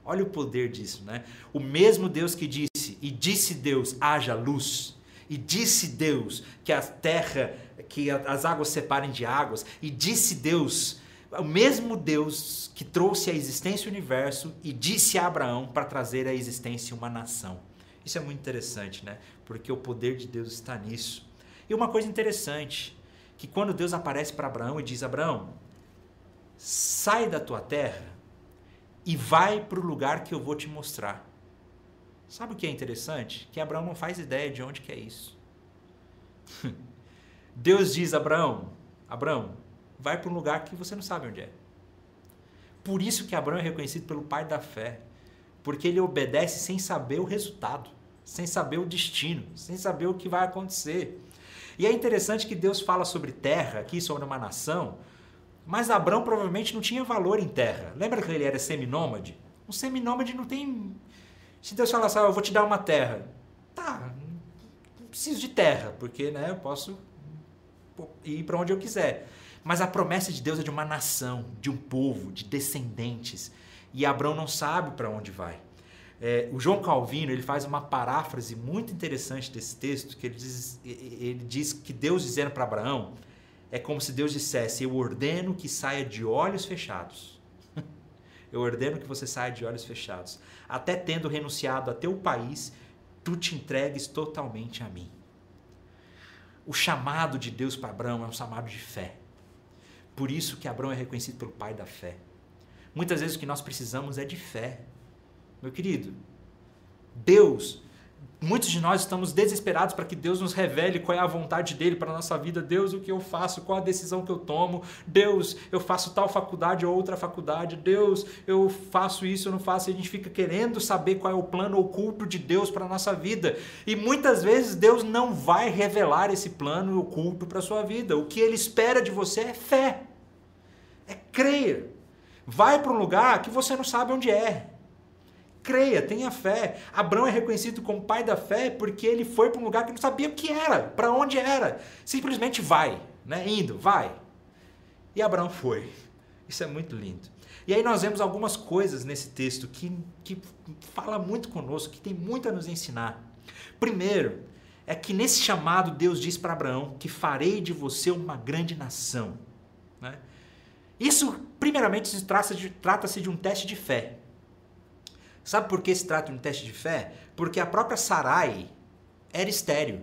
Olha 0.06 0.24
o 0.24 0.30
poder 0.30 0.72
disso, 0.72 1.04
né? 1.04 1.26
O 1.54 1.60
mesmo 1.60 2.08
Deus 2.08 2.34
que 2.34 2.48
disse, 2.48 2.98
e 3.02 3.12
disse 3.12 3.54
Deus, 3.54 3.98
haja 4.00 4.34
luz, 4.34 4.98
e 5.30 5.38
disse 5.38 5.88
Deus 5.88 6.44
que 6.64 6.74
a 6.74 6.82
terra 6.82 7.54
que 7.90 8.10
as 8.12 8.46
águas 8.46 8.70
separem 8.70 9.12
de 9.12 9.26
águas, 9.26 9.66
e 9.82 9.90
disse 9.90 10.36
Deus, 10.36 11.00
o 11.32 11.44
mesmo 11.44 11.96
Deus 11.96 12.72
que 12.76 12.84
trouxe 12.84 13.30
à 13.30 13.34
existência 13.34 13.88
o 13.88 13.92
universo 13.92 14.54
e 14.64 14.74
disse 14.74 15.18
a 15.18 15.28
Abraão 15.28 15.68
para 15.68 15.86
trazer 15.86 16.28
à 16.28 16.34
existência 16.34 16.96
uma 16.96 17.10
nação. 17.10 17.60
Isso 18.06 18.18
é 18.18 18.22
muito 18.22 18.40
interessante, 18.40 19.06
né? 19.06 19.18
Porque 19.46 19.72
o 19.72 19.78
poder 19.78 20.18
de 20.18 20.28
Deus 20.28 20.52
está 20.52 20.78
nisso. 20.78 21.30
E 21.70 21.74
uma 21.74 21.88
coisa 21.88 22.08
interessante, 22.08 22.98
que 23.38 23.48
quando 23.48 23.74
Deus 23.74 23.94
aparece 23.94 24.34
para 24.34 24.48
Abraão 24.48 24.80
e 24.80 24.84
diz: 24.84 25.04
Abraão, 25.04 25.54
sai 26.58 27.30
da 27.30 27.40
tua 27.40 27.62
terra 27.62 28.12
e 29.06 29.16
vai 29.16 29.64
para 29.64 29.80
o 29.80 29.84
lugar 29.86 30.24
que 30.24 30.34
eu 30.34 30.40
vou 30.40 30.56
te 30.56 30.68
mostrar. 30.68 31.28
Sabe 32.28 32.54
o 32.54 32.56
que 32.56 32.68
é 32.68 32.70
interessante? 32.70 33.48
Que 33.52 33.60
Abraão 33.60 33.86
não 33.86 33.96
faz 33.96 34.20
ideia 34.20 34.50
de 34.50 34.62
onde 34.64 34.82
que 34.82 34.92
é 34.92 34.96
isso. 34.98 35.38
Deus 37.62 37.94
diz 37.94 38.16
a 38.16 38.18
Abraão: 38.18 38.70
Abraão, 39.08 39.52
vai 40.00 40.20
para 40.20 40.32
um 40.32 40.34
lugar 40.34 40.66
que 40.66 40.76
você 40.76 40.96
não 40.96 41.04
sabe 41.04 41.28
onde 41.28 41.42
é. 41.42 41.50
Por 42.84 43.04
isso 43.04 43.28
que 43.28 43.36
Abraão 43.36 43.60
é 43.60 43.62
reconhecido 43.62 44.08
pelo 44.08 44.24
pai 44.24 44.46
da 44.46 44.60
fé, 44.60 45.02
porque 45.62 45.88
ele 45.88 46.00
obedece 46.00 46.60
sem 46.60 46.80
saber 46.80 47.20
o 47.20 47.24
resultado, 47.24 47.92
sem 48.26 48.48
saber 48.48 48.80
o 48.80 48.86
destino, 48.86 49.46
sem 49.56 49.78
saber 49.78 50.08
o 50.08 50.16
que 50.16 50.28
vai 50.28 50.44
acontecer. 50.44 51.22
E 51.78 51.86
é 51.86 51.92
interessante 51.92 52.48
que 52.48 52.56
Deus 52.56 52.82
fala 52.82 53.06
sobre 53.06 53.32
terra, 53.32 53.80
aqui 53.80 54.02
sobre 54.02 54.26
uma 54.26 54.40
nação, 54.40 54.98
mas 55.64 55.92
Abraão 55.92 56.24
provavelmente 56.24 56.74
não 56.74 56.82
tinha 56.82 57.04
valor 57.04 57.40
em 57.40 57.48
terra. 57.48 57.94
Lembra 57.96 58.24
que 58.24 58.32
ele 58.32 58.44
era 58.44 58.58
seminômade? 58.58 59.38
Um 59.70 59.72
seminômade 59.72 60.34
não 60.34 60.46
tem. 60.46 60.96
Se 61.62 61.76
Deus 61.76 61.92
falasse, 61.92 62.18
ah, 62.18 62.24
eu 62.24 62.34
vou 62.34 62.42
te 62.42 62.52
dar 62.52 62.64
uma 62.64 62.80
terra. 62.80 63.28
Tá, 63.76 64.12
não 65.00 65.06
preciso 65.06 65.40
de 65.40 65.50
terra, 65.50 65.96
porque 66.00 66.32
né, 66.32 66.50
eu 66.50 66.56
posso 66.56 66.98
ir 68.24 68.44
para 68.44 68.58
onde 68.58 68.72
eu 68.72 68.78
quiser. 68.78 69.28
Mas 69.64 69.82
a 69.82 69.88
promessa 69.88 70.32
de 70.32 70.42
Deus 70.42 70.60
é 70.60 70.64
de 70.64 70.70
uma 70.70 70.86
nação, 70.86 71.46
de 71.60 71.70
um 71.70 71.78
povo, 71.78 72.32
de 72.32 72.44
descendentes. 72.44 73.52
E 73.94 74.06
Abraão 74.06 74.36
não 74.36 74.48
sabe 74.48 74.92
para 74.92 75.10
onde 75.10 75.32
vai. 75.32 75.60
É, 76.20 76.50
o 76.52 76.60
João 76.60 76.82
Calvino 76.82 77.32
ele 77.32 77.42
faz 77.42 77.66
uma 77.66 77.82
paráfrase 77.82 78.56
muito 78.56 78.94
interessante 78.94 79.52
desse 79.52 79.76
texto, 79.76 80.16
que 80.16 80.28
ele 80.28 80.36
diz, 80.36 80.80
ele 80.86 81.44
diz 81.46 81.74
que 81.74 81.92
Deus 81.92 82.22
dizendo 82.22 82.52
para 82.52 82.64
Abraão 82.64 83.14
é 83.72 83.80
como 83.80 84.00
se 84.00 84.12
Deus 84.12 84.34
dissesse: 84.34 84.84
Eu 84.84 84.96
ordeno 84.96 85.56
que 85.56 85.68
saia 85.68 86.06
de 86.06 86.24
olhos 86.24 86.66
fechados. 86.66 87.40
Eu 88.52 88.62
ordeno 88.62 89.00
que 89.00 89.08
você 89.08 89.26
saia 89.26 89.52
de 89.52 89.66
olhos 89.66 89.84
fechados. 89.84 90.40
Até 90.70 90.96
tendo 90.96 91.28
renunciado 91.28 91.90
a 91.90 91.94
teu 91.94 92.16
país, 92.16 92.72
tu 93.24 93.36
te 93.36 93.56
entregues 93.56 94.06
totalmente 94.08 94.84
a 94.84 94.90
mim. 94.90 95.10
O 96.72 96.74
chamado 96.74 97.38
de 97.38 97.52
Deus 97.52 97.76
para 97.76 97.90
Abraão 97.90 98.24
é 98.24 98.28
um 98.28 98.32
chamado 98.32 98.70
de 98.70 98.80
fé. 98.80 99.16
Por 100.16 100.32
isso 100.32 100.56
que 100.56 100.70
Abraão 100.70 100.90
é 100.90 100.96
reconhecido 100.96 101.38
pelo 101.38 101.52
pai 101.52 101.74
da 101.74 101.86
fé. 101.86 102.16
Muitas 102.96 103.20
vezes 103.20 103.36
o 103.36 103.40
que 103.40 103.46
nós 103.46 103.60
precisamos 103.60 104.18
é 104.18 104.24
de 104.24 104.38
fé. 104.38 104.80
Meu 105.62 105.70
querido, 105.70 106.14
Deus 107.14 107.84
Muitos 108.44 108.72
de 108.72 108.80
nós 108.80 109.02
estamos 109.02 109.32
desesperados 109.32 109.94
para 109.94 110.04
que 110.04 110.16
Deus 110.16 110.42
nos 110.42 110.52
revele 110.52 111.00
qual 111.00 111.16
é 111.16 111.22
a 111.22 111.28
vontade 111.28 111.76
dele 111.76 111.96
para 111.96 112.10
a 112.10 112.16
nossa 112.16 112.36
vida. 112.40 112.60
Deus, 112.60 112.92
o 112.92 113.00
que 113.00 113.12
eu 113.12 113.20
faço? 113.20 113.62
Qual 113.62 113.78
a 113.78 113.82
decisão 113.82 114.26
que 114.26 114.32
eu 114.32 114.40
tomo? 114.40 114.82
Deus, 115.06 115.56
eu 115.72 115.80
faço 115.80 116.12
tal 116.16 116.28
faculdade 116.28 116.84
ou 116.84 116.96
outra 116.96 117.16
faculdade. 117.16 117.76
Deus, 117.76 118.26
eu 118.48 118.68
faço 118.68 119.28
isso, 119.28 119.48
eu 119.48 119.52
não 119.52 119.60
faço. 119.60 119.92
E 119.92 119.94
a 119.94 119.96
gente 119.96 120.10
fica 120.10 120.28
querendo 120.28 120.80
saber 120.80 121.20
qual 121.20 121.32
é 121.32 121.36
o 121.36 121.44
plano 121.44 121.78
oculto 121.78 122.26
de 122.26 122.40
Deus 122.40 122.72
para 122.72 122.84
a 122.84 122.90
nossa 122.90 123.14
vida. 123.14 123.60
E 123.86 123.96
muitas 123.96 124.42
vezes 124.42 124.74
Deus 124.74 125.04
não 125.04 125.36
vai 125.36 125.70
revelar 125.70 126.34
esse 126.34 126.50
plano 126.50 127.00
oculto 127.00 127.46
para 127.46 127.60
a 127.60 127.62
sua 127.62 127.84
vida. 127.84 128.18
O 128.18 128.26
que 128.26 128.40
ele 128.40 128.56
espera 128.56 129.04
de 129.04 129.12
você 129.12 129.42
é 129.42 129.54
fé. 129.54 130.02
É 131.08 131.14
crer. 131.14 131.96
Vai 132.48 132.82
para 132.82 132.92
um 132.92 132.98
lugar 132.98 133.40
que 133.44 133.52
você 133.52 133.76
não 133.76 133.84
sabe 133.84 134.14
onde 134.14 134.32
é. 134.32 134.71
Creia, 135.64 136.02
tenha 136.02 136.32
fé. 136.32 136.80
Abraão 136.94 137.28
é 137.28 137.32
reconhecido 137.32 137.82
como 137.82 138.02
pai 138.02 138.24
da 138.24 138.36
fé 138.36 138.70
porque 138.70 139.06
ele 139.06 139.24
foi 139.24 139.50
para 139.52 139.62
um 139.62 139.64
lugar 139.64 139.86
que 139.86 139.92
não 139.92 140.00
sabia 140.00 140.30
o 140.30 140.34
que 140.34 140.52
era, 140.52 140.80
para 140.80 141.12
onde 141.12 141.38
era. 141.38 141.80
Simplesmente 142.04 142.62
vai, 142.62 143.02
né? 143.26 143.48
Indo, 143.48 143.78
vai. 143.78 144.12
E 145.16 145.22
Abraão 145.22 145.50
foi. 145.50 145.90
Isso 146.48 146.64
é 146.64 146.68
muito 146.68 146.96
lindo. 146.96 147.30
E 147.68 147.74
aí 147.74 147.84
nós 147.84 148.02
vemos 148.02 148.20
algumas 148.20 148.58
coisas 148.58 149.06
nesse 149.06 149.30
texto 149.30 149.68
que, 149.68 149.96
que 150.24 150.42
fala 150.94 151.20
muito 151.20 151.50
conosco, 151.50 151.94
que 151.94 152.02
tem 152.02 152.14
muito 152.14 152.50
a 152.50 152.52
nos 152.52 152.68
ensinar. 152.68 153.24
Primeiro, 153.80 154.44
é 154.88 154.96
que 154.96 155.14
nesse 155.14 155.42
chamado 155.42 155.92
Deus 155.92 156.20
diz 156.20 156.38
para 156.38 156.54
Abraão 156.54 156.96
que 157.00 157.08
farei 157.08 157.62
de 157.62 157.72
você 157.72 158.10
uma 158.12 158.36
grande 158.36 158.76
nação. 158.76 159.38
Né? 160.00 160.18
Isso, 161.00 161.40
primeiramente, 161.60 162.24
trata-se 162.26 162.56
de, 162.56 162.70
trata 162.70 163.08
de 163.08 163.30
um 163.30 163.36
teste 163.38 163.68
de 163.68 163.76
fé. 163.76 164.18
Sabe 165.44 165.70
por 165.70 165.82
que 165.82 165.94
se 165.94 166.06
trata 166.06 166.32
de 166.32 166.38
um 166.38 166.40
teste 166.40 166.66
de 166.66 166.74
fé? 166.74 167.14
Porque 167.36 167.60
a 167.60 167.66
própria 167.66 167.98
Sarai 167.98 168.70
era 169.34 169.50
estéreo. 169.50 170.02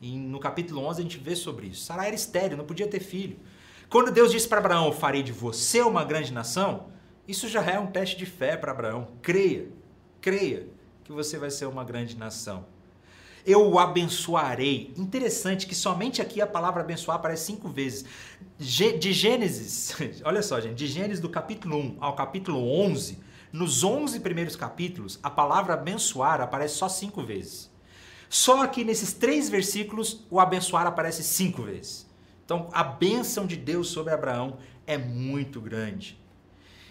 E 0.00 0.18
no 0.18 0.38
capítulo 0.38 0.82
11 0.82 1.00
a 1.00 1.02
gente 1.02 1.18
vê 1.18 1.34
sobre 1.34 1.68
isso. 1.68 1.84
Sarai 1.84 2.08
era 2.08 2.16
estéreo, 2.16 2.56
não 2.56 2.66
podia 2.66 2.86
ter 2.86 3.00
filho. 3.00 3.38
Quando 3.88 4.10
Deus 4.10 4.30
disse 4.30 4.48
para 4.48 4.58
Abraão: 4.58 4.92
Farei 4.92 5.22
de 5.22 5.32
você 5.32 5.80
uma 5.80 6.04
grande 6.04 6.32
nação, 6.32 6.88
isso 7.26 7.48
já 7.48 7.62
é 7.62 7.78
um 7.78 7.86
teste 7.86 8.16
de 8.16 8.26
fé 8.26 8.56
para 8.56 8.72
Abraão. 8.72 9.08
Creia, 9.22 9.68
creia 10.20 10.68
que 11.04 11.12
você 11.12 11.38
vai 11.38 11.50
ser 11.50 11.66
uma 11.66 11.84
grande 11.84 12.16
nação. 12.16 12.66
Eu 13.46 13.70
o 13.70 13.78
abençoarei. 13.78 14.92
Interessante 14.96 15.66
que 15.66 15.74
somente 15.74 16.22
aqui 16.22 16.40
a 16.40 16.46
palavra 16.46 16.82
abençoar 16.82 17.18
aparece 17.18 17.46
cinco 17.46 17.68
vezes. 17.68 18.04
De 18.58 19.12
Gênesis, 19.12 19.94
olha 20.24 20.42
só, 20.42 20.60
gente, 20.60 20.74
de 20.74 20.86
Gênesis 20.86 21.20
do 21.20 21.28
capítulo 21.28 21.76
1 21.76 21.96
ao 22.00 22.14
capítulo 22.14 22.58
11, 22.80 23.18
nos 23.54 23.84
11 23.84 24.18
primeiros 24.18 24.56
capítulos, 24.56 25.20
a 25.22 25.30
palavra 25.30 25.74
abençoar 25.74 26.40
aparece 26.40 26.74
só 26.74 26.88
cinco 26.88 27.22
vezes. 27.22 27.70
Só 28.28 28.64
aqui 28.64 28.82
nesses 28.82 29.12
três 29.12 29.48
versículos, 29.48 30.26
o 30.28 30.40
abençoar 30.40 30.88
aparece 30.88 31.22
cinco 31.22 31.62
vezes. 31.62 32.04
Então, 32.44 32.68
a 32.72 32.82
bênção 32.82 33.46
de 33.46 33.54
Deus 33.54 33.90
sobre 33.90 34.12
Abraão 34.12 34.58
é 34.88 34.98
muito 34.98 35.60
grande. 35.60 36.20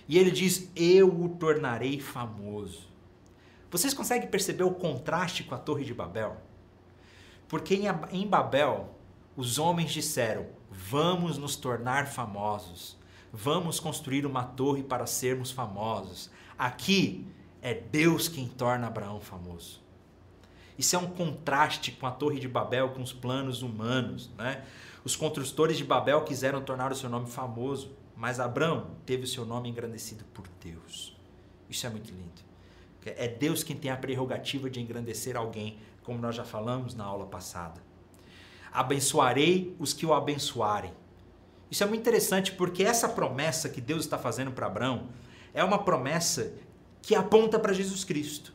E 0.07 0.17
ele 0.17 0.31
diz: 0.31 0.71
Eu 0.73 1.09
o 1.09 1.27
tornarei 1.35 1.99
famoso. 1.99 2.87
Vocês 3.69 3.93
conseguem 3.93 4.29
perceber 4.29 4.63
o 4.63 4.71
contraste 4.71 5.43
com 5.43 5.55
a 5.55 5.59
Torre 5.59 5.83
de 5.83 5.93
Babel? 5.93 6.37
Porque 7.49 7.77
em 8.09 8.25
Babel, 8.25 8.95
os 9.35 9.59
homens 9.59 9.91
disseram: 9.91 10.45
Vamos 10.71 11.37
nos 11.37 11.57
tornar 11.57 12.07
famosos. 12.07 12.97
Vamos 13.33 13.81
construir 13.81 14.25
uma 14.25 14.43
torre 14.43 14.81
para 14.81 15.05
sermos 15.05 15.51
famosos. 15.51 16.31
Aqui 16.57 17.25
é 17.61 17.73
Deus 17.73 18.27
quem 18.27 18.47
torna 18.47 18.87
Abraão 18.87 19.19
famoso. 19.19 19.81
Isso 20.77 20.95
é 20.95 20.99
um 20.99 21.07
contraste 21.07 21.91
com 21.91 22.07
a 22.07 22.11
Torre 22.11 22.39
de 22.39 22.47
Babel, 22.47 22.89
com 22.89 23.01
os 23.01 23.13
planos 23.13 23.61
humanos. 23.61 24.29
Né? 24.37 24.63
Os 25.03 25.15
construtores 25.15 25.77
de 25.77 25.83
Babel 25.83 26.23
quiseram 26.23 26.61
tornar 26.61 26.91
o 26.91 26.95
seu 26.95 27.09
nome 27.09 27.29
famoso, 27.29 27.91
mas 28.15 28.39
Abraão 28.39 28.91
teve 29.05 29.23
o 29.23 29.27
seu 29.27 29.45
nome 29.45 29.69
engrandecido 29.69 30.23
por 30.33 30.45
Deus. 30.61 31.15
Isso 31.69 31.85
é 31.85 31.89
muito 31.89 32.11
lindo. 32.11 32.41
É 33.05 33.27
Deus 33.27 33.63
quem 33.63 33.75
tem 33.75 33.91
a 33.91 33.97
prerrogativa 33.97 34.69
de 34.69 34.79
engrandecer 34.79 35.35
alguém, 35.35 35.77
como 36.03 36.19
nós 36.19 36.35
já 36.35 36.43
falamos 36.43 36.95
na 36.95 37.03
aula 37.03 37.25
passada. 37.25 37.81
Abençoarei 38.71 39.75
os 39.77 39.93
que 39.93 40.05
o 40.05 40.13
abençoarem. 40.13 40.93
Isso 41.69 41.83
é 41.83 41.85
muito 41.85 42.01
interessante 42.01 42.51
porque 42.51 42.83
essa 42.83 43.09
promessa 43.09 43.67
que 43.67 43.81
Deus 43.81 44.01
está 44.01 44.17
fazendo 44.17 44.51
para 44.51 44.67
Abraão 44.67 45.09
é 45.53 45.63
uma 45.63 45.83
promessa 45.83 46.53
que 47.01 47.15
aponta 47.15 47.59
para 47.59 47.73
Jesus 47.73 48.03
Cristo. 48.03 48.53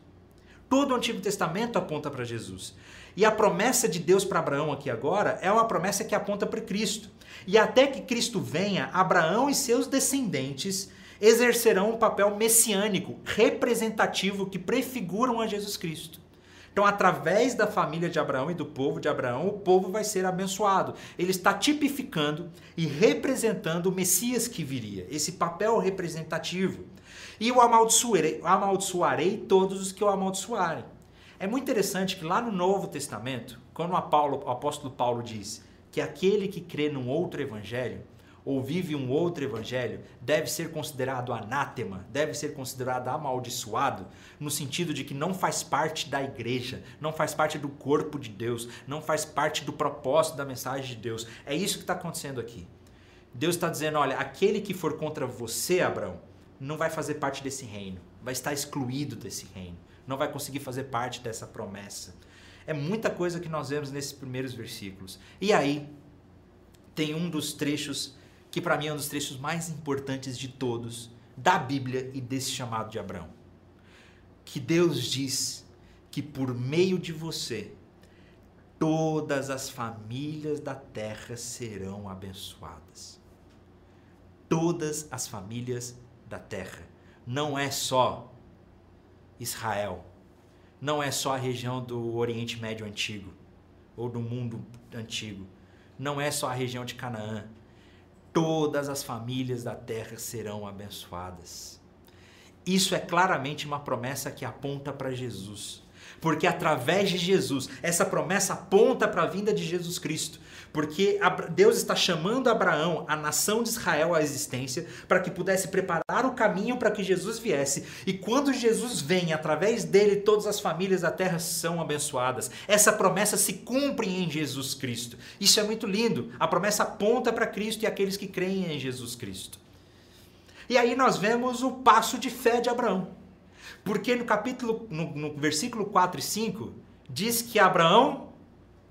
Todo 0.68 0.92
o 0.92 0.94
Antigo 0.96 1.20
Testamento 1.20 1.78
aponta 1.78 2.10
para 2.10 2.24
Jesus. 2.24 2.74
E 3.16 3.24
a 3.24 3.30
promessa 3.30 3.88
de 3.88 3.98
Deus 3.98 4.24
para 4.24 4.38
Abraão 4.38 4.72
aqui 4.72 4.90
agora 4.90 5.38
é 5.42 5.50
uma 5.50 5.66
promessa 5.66 6.04
que 6.04 6.14
aponta 6.14 6.46
para 6.46 6.60
Cristo. 6.60 7.10
E 7.46 7.56
até 7.56 7.86
que 7.86 8.02
Cristo 8.02 8.40
venha, 8.40 8.90
Abraão 8.92 9.48
e 9.48 9.54
seus 9.54 9.86
descendentes 9.86 10.90
exercerão 11.20 11.90
um 11.90 11.96
papel 11.96 12.36
messiânico, 12.36 13.18
representativo, 13.24 14.46
que 14.46 14.58
prefiguram 14.58 15.40
a 15.40 15.46
Jesus 15.46 15.76
Cristo. 15.76 16.20
Então, 16.72 16.84
através 16.84 17.54
da 17.54 17.66
família 17.66 18.08
de 18.08 18.18
Abraão 18.18 18.50
e 18.50 18.54
do 18.54 18.64
povo 18.64 19.00
de 19.00 19.08
Abraão, 19.08 19.48
o 19.48 19.58
povo 19.58 19.90
vai 19.90 20.04
ser 20.04 20.24
abençoado. 20.24 20.94
Ele 21.18 21.30
está 21.30 21.52
tipificando 21.52 22.50
e 22.76 22.86
representando 22.86 23.86
o 23.86 23.92
Messias 23.92 24.46
que 24.46 24.62
viria, 24.62 25.06
esse 25.10 25.32
papel 25.32 25.78
representativo. 25.78 26.84
E 27.40 27.50
o 27.50 27.60
amaldiçoarei, 27.60 28.40
amaldiçoarei 28.42 29.38
todos 29.38 29.80
os 29.80 29.92
que 29.92 30.04
o 30.04 30.08
amaldiçoarem. 30.08 30.84
É 31.40 31.46
muito 31.46 31.62
interessante 31.62 32.16
que 32.16 32.24
lá 32.24 32.40
no 32.40 32.50
Novo 32.50 32.88
Testamento, 32.88 33.60
quando 33.72 33.92
o, 33.92 33.96
apóstolo 33.96 34.92
Paulo 34.92 35.22
diz 35.22 35.64
que 35.92 36.00
aquele 36.00 36.48
que 36.48 36.60
crê 36.60 36.88
num 36.88 37.08
outro 37.08 37.40
evangelho, 37.40 38.02
ou 38.48 38.62
vive 38.62 38.96
um 38.96 39.10
outro 39.10 39.44
evangelho 39.44 40.00
deve 40.22 40.50
ser 40.50 40.70
considerado 40.70 41.34
anátema, 41.34 42.06
deve 42.10 42.32
ser 42.32 42.54
considerado 42.54 43.08
amaldiçoado, 43.08 44.06
no 44.40 44.50
sentido 44.50 44.94
de 44.94 45.04
que 45.04 45.12
não 45.12 45.34
faz 45.34 45.62
parte 45.62 46.08
da 46.08 46.22
igreja, 46.22 46.82
não 46.98 47.12
faz 47.12 47.34
parte 47.34 47.58
do 47.58 47.68
corpo 47.68 48.18
de 48.18 48.30
Deus, 48.30 48.66
não 48.86 49.02
faz 49.02 49.22
parte 49.22 49.66
do 49.66 49.72
propósito 49.74 50.38
da 50.38 50.46
mensagem 50.46 50.86
de 50.86 50.96
Deus. 50.96 51.26
É 51.44 51.54
isso 51.54 51.76
que 51.76 51.82
está 51.82 51.92
acontecendo 51.92 52.40
aqui. 52.40 52.66
Deus 53.34 53.54
está 53.54 53.68
dizendo: 53.68 53.98
olha, 53.98 54.16
aquele 54.16 54.62
que 54.62 54.72
for 54.72 54.96
contra 54.96 55.26
você, 55.26 55.82
Abraão, 55.82 56.18
não 56.58 56.78
vai 56.78 56.88
fazer 56.88 57.16
parte 57.16 57.42
desse 57.42 57.66
reino, 57.66 58.00
vai 58.22 58.32
estar 58.32 58.54
excluído 58.54 59.14
desse 59.14 59.46
reino, 59.54 59.76
não 60.06 60.16
vai 60.16 60.32
conseguir 60.32 60.60
fazer 60.60 60.84
parte 60.84 61.20
dessa 61.20 61.46
promessa. 61.46 62.14
É 62.66 62.72
muita 62.72 63.10
coisa 63.10 63.40
que 63.40 63.48
nós 63.50 63.68
vemos 63.68 63.92
nesses 63.92 64.12
primeiros 64.14 64.54
versículos. 64.54 65.20
E 65.38 65.52
aí, 65.52 65.86
tem 66.94 67.14
um 67.14 67.28
dos 67.28 67.52
trechos 67.52 68.16
que 68.50 68.60
para 68.60 68.76
mim 68.76 68.86
é 68.86 68.92
um 68.92 68.96
dos 68.96 69.08
trechos 69.08 69.36
mais 69.36 69.68
importantes 69.68 70.38
de 70.38 70.48
todos 70.48 71.10
da 71.36 71.58
Bíblia 71.58 72.10
e 72.14 72.20
desse 72.20 72.50
chamado 72.50 72.90
de 72.90 72.98
Abraão. 72.98 73.28
Que 74.44 74.58
Deus 74.58 75.04
diz 75.04 75.66
que 76.10 76.22
por 76.22 76.54
meio 76.54 76.98
de 76.98 77.12
você 77.12 77.72
todas 78.78 79.50
as 79.50 79.68
famílias 79.68 80.60
da 80.60 80.74
terra 80.74 81.36
serão 81.36 82.08
abençoadas. 82.08 83.20
Todas 84.48 85.06
as 85.10 85.28
famílias 85.28 85.96
da 86.26 86.38
terra. 86.38 86.86
Não 87.26 87.58
é 87.58 87.70
só 87.70 88.32
Israel. 89.38 90.04
Não 90.80 91.02
é 91.02 91.10
só 91.10 91.34
a 91.34 91.36
região 91.38 91.84
do 91.84 92.16
Oriente 92.16 92.58
Médio 92.58 92.86
antigo 92.86 93.32
ou 93.96 94.08
do 94.08 94.20
mundo 94.20 94.64
antigo. 94.94 95.46
Não 95.98 96.20
é 96.20 96.30
só 96.30 96.48
a 96.48 96.54
região 96.54 96.84
de 96.84 96.94
Canaã 96.94 97.48
todas 98.38 98.88
as 98.88 99.02
famílias 99.02 99.64
da 99.64 99.74
terra 99.74 100.16
serão 100.16 100.64
abençoadas. 100.64 101.80
Isso 102.64 102.94
é 102.94 103.00
claramente 103.00 103.66
uma 103.66 103.80
promessa 103.80 104.30
que 104.30 104.44
aponta 104.44 104.92
para 104.92 105.10
Jesus. 105.10 105.82
Porque 106.20 106.46
através 106.46 107.10
de 107.10 107.18
Jesus, 107.18 107.68
essa 107.82 108.04
promessa 108.04 108.52
aponta 108.52 109.08
para 109.08 109.24
a 109.24 109.26
vinda 109.26 109.52
de 109.52 109.64
Jesus 109.64 109.98
Cristo. 109.98 110.38
Porque 110.78 111.18
Deus 111.56 111.76
está 111.76 111.96
chamando 111.96 112.46
Abraão, 112.46 113.04
a 113.08 113.16
nação 113.16 113.64
de 113.64 113.68
Israel, 113.68 114.14
à 114.14 114.22
existência, 114.22 114.86
para 115.08 115.18
que 115.18 115.28
pudesse 115.28 115.66
preparar 115.66 116.24
o 116.24 116.34
caminho 116.34 116.76
para 116.76 116.92
que 116.92 117.02
Jesus 117.02 117.40
viesse. 117.40 117.84
E 118.06 118.12
quando 118.12 118.52
Jesus 118.52 119.00
vem, 119.00 119.32
através 119.32 119.82
dele, 119.82 120.20
todas 120.20 120.46
as 120.46 120.60
famílias 120.60 121.00
da 121.00 121.10
terra 121.10 121.40
são 121.40 121.80
abençoadas. 121.80 122.48
Essa 122.68 122.92
promessa 122.92 123.36
se 123.36 123.54
cumpre 123.54 124.08
em 124.08 124.30
Jesus 124.30 124.72
Cristo. 124.72 125.18
Isso 125.40 125.58
é 125.58 125.64
muito 125.64 125.84
lindo. 125.84 126.30
A 126.38 126.46
promessa 126.46 126.84
aponta 126.84 127.32
para 127.32 127.48
Cristo 127.48 127.82
e 127.82 127.86
aqueles 127.88 128.16
que 128.16 128.28
creem 128.28 128.72
em 128.72 128.78
Jesus 128.78 129.16
Cristo. 129.16 129.58
E 130.70 130.78
aí 130.78 130.94
nós 130.94 131.16
vemos 131.16 131.64
o 131.64 131.72
passo 131.72 132.18
de 132.18 132.30
fé 132.30 132.60
de 132.60 132.68
Abraão. 132.68 133.08
Porque 133.82 134.14
no 134.14 134.24
capítulo, 134.24 134.86
no, 134.88 135.12
no 135.12 135.34
versículo 135.34 135.86
4 135.86 136.20
e 136.20 136.22
5, 136.22 136.72
diz 137.10 137.42
que 137.42 137.58
Abraão, 137.58 138.28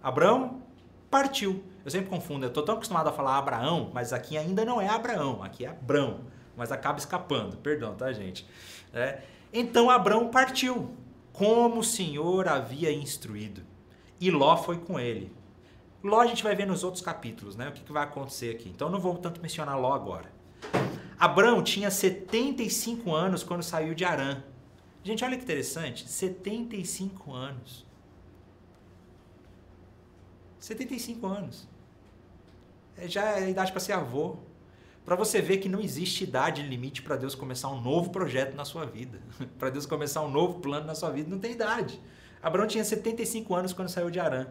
Abraão 0.03 0.67
partiu. 1.09 1.63
Eu 1.87 1.91
sempre 1.91 2.09
confundo, 2.09 2.43
eu 2.43 2.49
estou 2.49 2.63
tão 2.63 2.75
acostumado 2.75 3.07
a 3.07 3.13
falar 3.13 3.37
Abraão, 3.37 3.89
mas 3.93 4.11
aqui 4.11 4.37
ainda 4.37 4.65
não 4.65 4.81
é 4.81 4.89
Abraão, 4.89 5.41
aqui 5.41 5.63
é 5.63 5.69
Abrão, 5.69 6.19
mas 6.53 6.69
acaba 6.69 6.99
escapando, 6.99 7.55
perdão, 7.55 7.95
tá, 7.95 8.11
gente? 8.11 8.45
É. 8.93 9.21
Então 9.53 9.89
Abrão 9.89 10.27
partiu, 10.27 10.93
como 11.31 11.79
o 11.79 11.83
Senhor 11.85 12.49
havia 12.49 12.91
instruído, 12.91 13.61
e 14.19 14.29
Ló 14.29 14.57
foi 14.57 14.79
com 14.79 14.99
ele. 14.99 15.33
Ló 16.03 16.19
a 16.19 16.27
gente 16.27 16.43
vai 16.43 16.53
ver 16.57 16.67
nos 16.67 16.83
outros 16.83 17.01
capítulos, 17.01 17.55
né? 17.55 17.69
O 17.69 17.71
que, 17.71 17.81
que 17.81 17.93
vai 17.93 18.03
acontecer 18.03 18.53
aqui. 18.53 18.67
Então 18.67 18.89
não 18.89 18.99
vou 18.99 19.15
tanto 19.17 19.41
mencionar 19.41 19.79
Ló 19.79 19.93
agora. 19.93 20.29
Abrão 21.17 21.63
tinha 21.63 21.89
75 21.89 23.15
anos 23.15 23.43
quando 23.43 23.63
saiu 23.63 23.95
de 23.95 24.03
Arã. 24.03 24.43
Gente, 25.05 25.23
olha 25.23 25.37
que 25.37 25.43
interessante, 25.45 26.05
75 26.09 27.33
anos. 27.33 27.85
75 30.59 31.25
anos. 31.25 31.76
É, 32.97 33.07
já 33.07 33.39
é 33.39 33.49
idade 33.49 33.71
para 33.71 33.79
ser 33.79 33.93
avô. 33.93 34.37
Para 35.05 35.15
você 35.15 35.41
ver 35.41 35.57
que 35.57 35.69
não 35.69 35.79
existe 35.79 36.23
idade 36.23 36.61
limite 36.61 37.01
para 37.01 37.15
Deus 37.15 37.33
começar 37.33 37.69
um 37.69 37.79
novo 37.79 38.09
projeto 38.09 38.55
na 38.55 38.65
sua 38.65 38.85
vida. 38.85 39.19
para 39.57 39.69
Deus 39.69 39.85
começar 39.85 40.21
um 40.21 40.29
novo 40.29 40.59
plano 40.59 40.85
na 40.85 40.95
sua 40.95 41.09
vida, 41.11 41.29
não 41.29 41.39
tem 41.39 41.51
idade. 41.51 42.01
Abraão 42.41 42.67
tinha 42.67 42.83
75 42.83 43.55
anos 43.55 43.73
quando 43.73 43.89
saiu 43.89 44.09
de 44.09 44.19
Arã. 44.19 44.47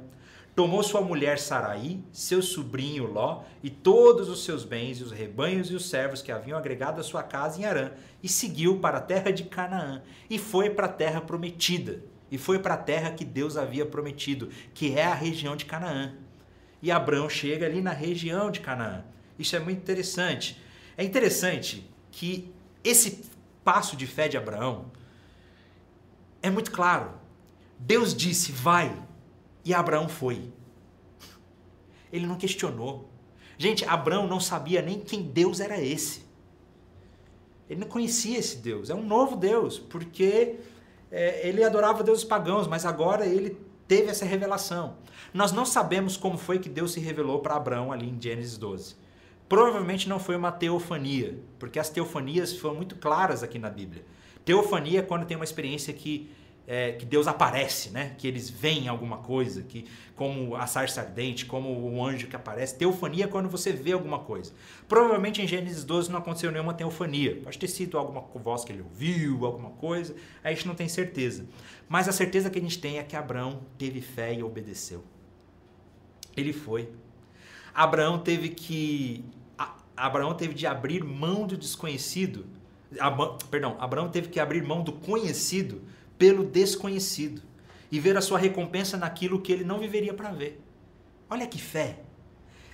Tomou 0.55 0.83
sua 0.83 1.03
mulher 1.03 1.39
Saraí, 1.39 2.03
seu 2.11 2.41
sobrinho 2.41 3.13
Ló 3.13 3.43
e 3.63 3.69
todos 3.69 4.31
os 4.31 4.43
seus 4.43 4.65
bens, 4.65 5.03
os 5.03 5.13
rebanhos 5.13 5.71
e 5.71 5.75
os 5.75 5.87
servos 5.87 6.23
que 6.23 6.33
haviam 6.33 6.57
agregado 6.57 6.99
à 6.99 7.05
sua 7.05 7.23
casa 7.23 7.61
em 7.61 7.67
Arã, 7.67 7.91
e 8.23 8.29
seguiu 8.29 8.79
para 8.79 8.97
a 8.97 9.03
terra 9.03 9.31
de 9.31 9.45
Canaã, 9.45 10.03
e 10.31 10.39
foi 10.39 10.71
para 10.71 10.87
a 10.87 10.91
terra 10.91 11.21
prometida, 11.21 12.03
e 12.31 12.39
foi 12.39 12.59
para 12.59 12.73
a 12.73 12.79
terra 12.79 13.11
que 13.11 13.23
Deus 13.23 13.59
havia 13.59 13.85
prometido, 13.85 14.49
que 14.73 14.97
é 14.99 15.05
a 15.05 15.15
região 15.15 15.55
de 15.57 15.67
Canaã. 15.67 16.15
E 16.87 16.91
Abraão 16.93 17.29
chega 17.29 17.67
ali 17.67 17.81
na 17.81 17.91
região 17.91 18.49
de 18.49 18.61
Canaã. 18.61 19.05
Isso 19.37 19.57
é 19.57 19.59
muito 19.59 19.79
interessante. 19.79 20.57
É 20.97 21.03
interessante 21.03 21.91
que 22.13 22.55
esse 22.85 23.25
passo 23.65 23.97
de 23.97 24.07
fé 24.07 24.29
de 24.29 24.37
Abraão 24.37 24.93
é 26.41 26.49
muito 26.49 26.71
claro. 26.71 27.11
Deus 27.77 28.15
disse: 28.15 28.53
vai, 28.53 28.97
e 29.65 29.75
Abraão 29.75 30.09
foi. 30.09 30.53
Ele 32.13 32.25
não 32.25 32.37
questionou. 32.37 33.11
Gente, 33.59 33.85
Abraão 33.85 34.29
não 34.29 34.39
sabia 34.39 34.81
nem 34.81 35.01
quem 35.01 35.25
Deus 35.25 35.59
era 35.59 35.81
esse. 35.81 36.25
Ele 37.69 37.81
não 37.81 37.89
conhecia 37.89 38.39
esse 38.39 38.59
Deus. 38.59 38.91
É 38.91 38.95
um 38.95 39.05
novo 39.05 39.35
Deus, 39.35 39.77
porque 39.77 40.61
é, 41.11 41.49
ele 41.49 41.65
adorava 41.65 42.05
deuses 42.05 42.23
pagãos, 42.23 42.69
mas 42.69 42.87
agora 42.87 43.27
ele 43.27 43.59
teve 43.87 44.11
essa 44.11 44.25
revelação. 44.25 44.97
Nós 45.33 45.53
não 45.53 45.65
sabemos 45.65 46.17
como 46.17 46.39
foi 46.39 46.59
que 46.59 46.69
Deus 46.69 46.93
se 46.93 47.01
revelou 47.01 47.41
para 47.41 47.57
Abraão 47.57 47.93
ali 47.93 48.09
em 48.09 48.21
Gênesis 48.21 48.57
12. 48.57 48.97
Provavelmente 49.49 50.09
não 50.09 50.19
foi 50.19 50.35
uma 50.35 50.51
teofania, 50.51 51.39
porque 51.59 51.79
as 51.79 51.89
teofanias 51.89 52.57
foram 52.57 52.77
muito 52.77 52.97
claras 52.97 53.43
aqui 53.43 53.59
na 53.59 53.71
Bíblia. 53.71 54.05
Teofania 54.45 55.01
é 55.01 55.03
quando 55.03 55.27
tem 55.27 55.37
uma 55.37 55.45
experiência 55.45 55.93
que 55.93 56.31
é, 56.67 56.93
que 56.93 57.05
Deus 57.07 57.29
aparece, 57.29 57.91
né? 57.91 58.15
Que 58.19 58.27
eles 58.27 58.51
veem 58.51 58.89
alguma 58.89 59.19
coisa, 59.19 59.63
que 59.63 59.87
como 60.17 60.57
a 60.57 60.67
sarça 60.67 61.03
ardente, 61.03 61.47
como 61.47 61.71
o 61.71 62.05
anjo 62.05 62.27
que 62.27 62.35
aparece. 62.35 62.77
Teofania 62.77 63.25
é 63.25 63.29
quando 63.29 63.49
você 63.49 63.73
vê 63.73 63.93
alguma 63.93 64.19
coisa. 64.19 64.53
Provavelmente 64.89 65.41
em 65.41 65.47
Gênesis 65.47 65.85
12 65.85 66.11
não 66.11 66.19
aconteceu 66.19 66.51
nenhuma 66.51 66.75
teofania. 66.75 67.41
Pode 67.43 67.59
ter 67.59 67.69
sido 67.69 67.97
alguma 67.97 68.21
voz 68.21 68.65
que 68.65 68.73
ele 68.73 68.83
ouviu, 68.83 69.47
alguma 69.47 69.71
coisa. 69.71 70.17
A 70.43 70.51
gente 70.51 70.67
não 70.67 70.75
tem 70.75 70.89
certeza. 70.89 71.47
Mas 71.89 72.09
a 72.09 72.13
certeza 72.13 72.51
que 72.51 72.59
a 72.59 72.63
gente 72.63 72.79
tem 72.79 72.99
é 72.99 73.03
que 73.05 73.15
Abraão 73.15 73.61
teve 73.79 74.01
fé 74.01 74.35
e 74.35 74.43
obedeceu. 74.43 75.05
Ele 76.37 76.53
foi. 76.53 76.89
Abraão 77.73 78.19
teve 78.19 78.49
que 78.49 79.25
Abraão 79.97 80.35
teve 80.35 80.53
de 80.53 80.67
abrir 80.67 81.03
mão 81.05 81.47
do 81.47 81.57
desconhecido. 81.57 82.45
Perdão, 83.51 83.77
Abraão 83.79 84.09
teve 84.11 84.29
que 84.29 84.39
abrir 84.39 84.63
mão 84.63 84.83
do 84.83 84.93
conhecido 84.93 85.83
pelo 86.19 86.45
desconhecido 86.45 87.43
e 87.91 88.01
ver 88.01 88.17
a 88.17 88.21
sua 88.21 88.39
recompensa 88.39 88.97
naquilo 88.97 89.41
que 89.41 89.53
ele 89.53 89.65
não 89.65 89.79
viveria 89.79 90.15
para 90.15 90.31
ver. 90.31 90.61
Olha 91.29 91.47
que 91.47 91.59
fé! 91.59 92.01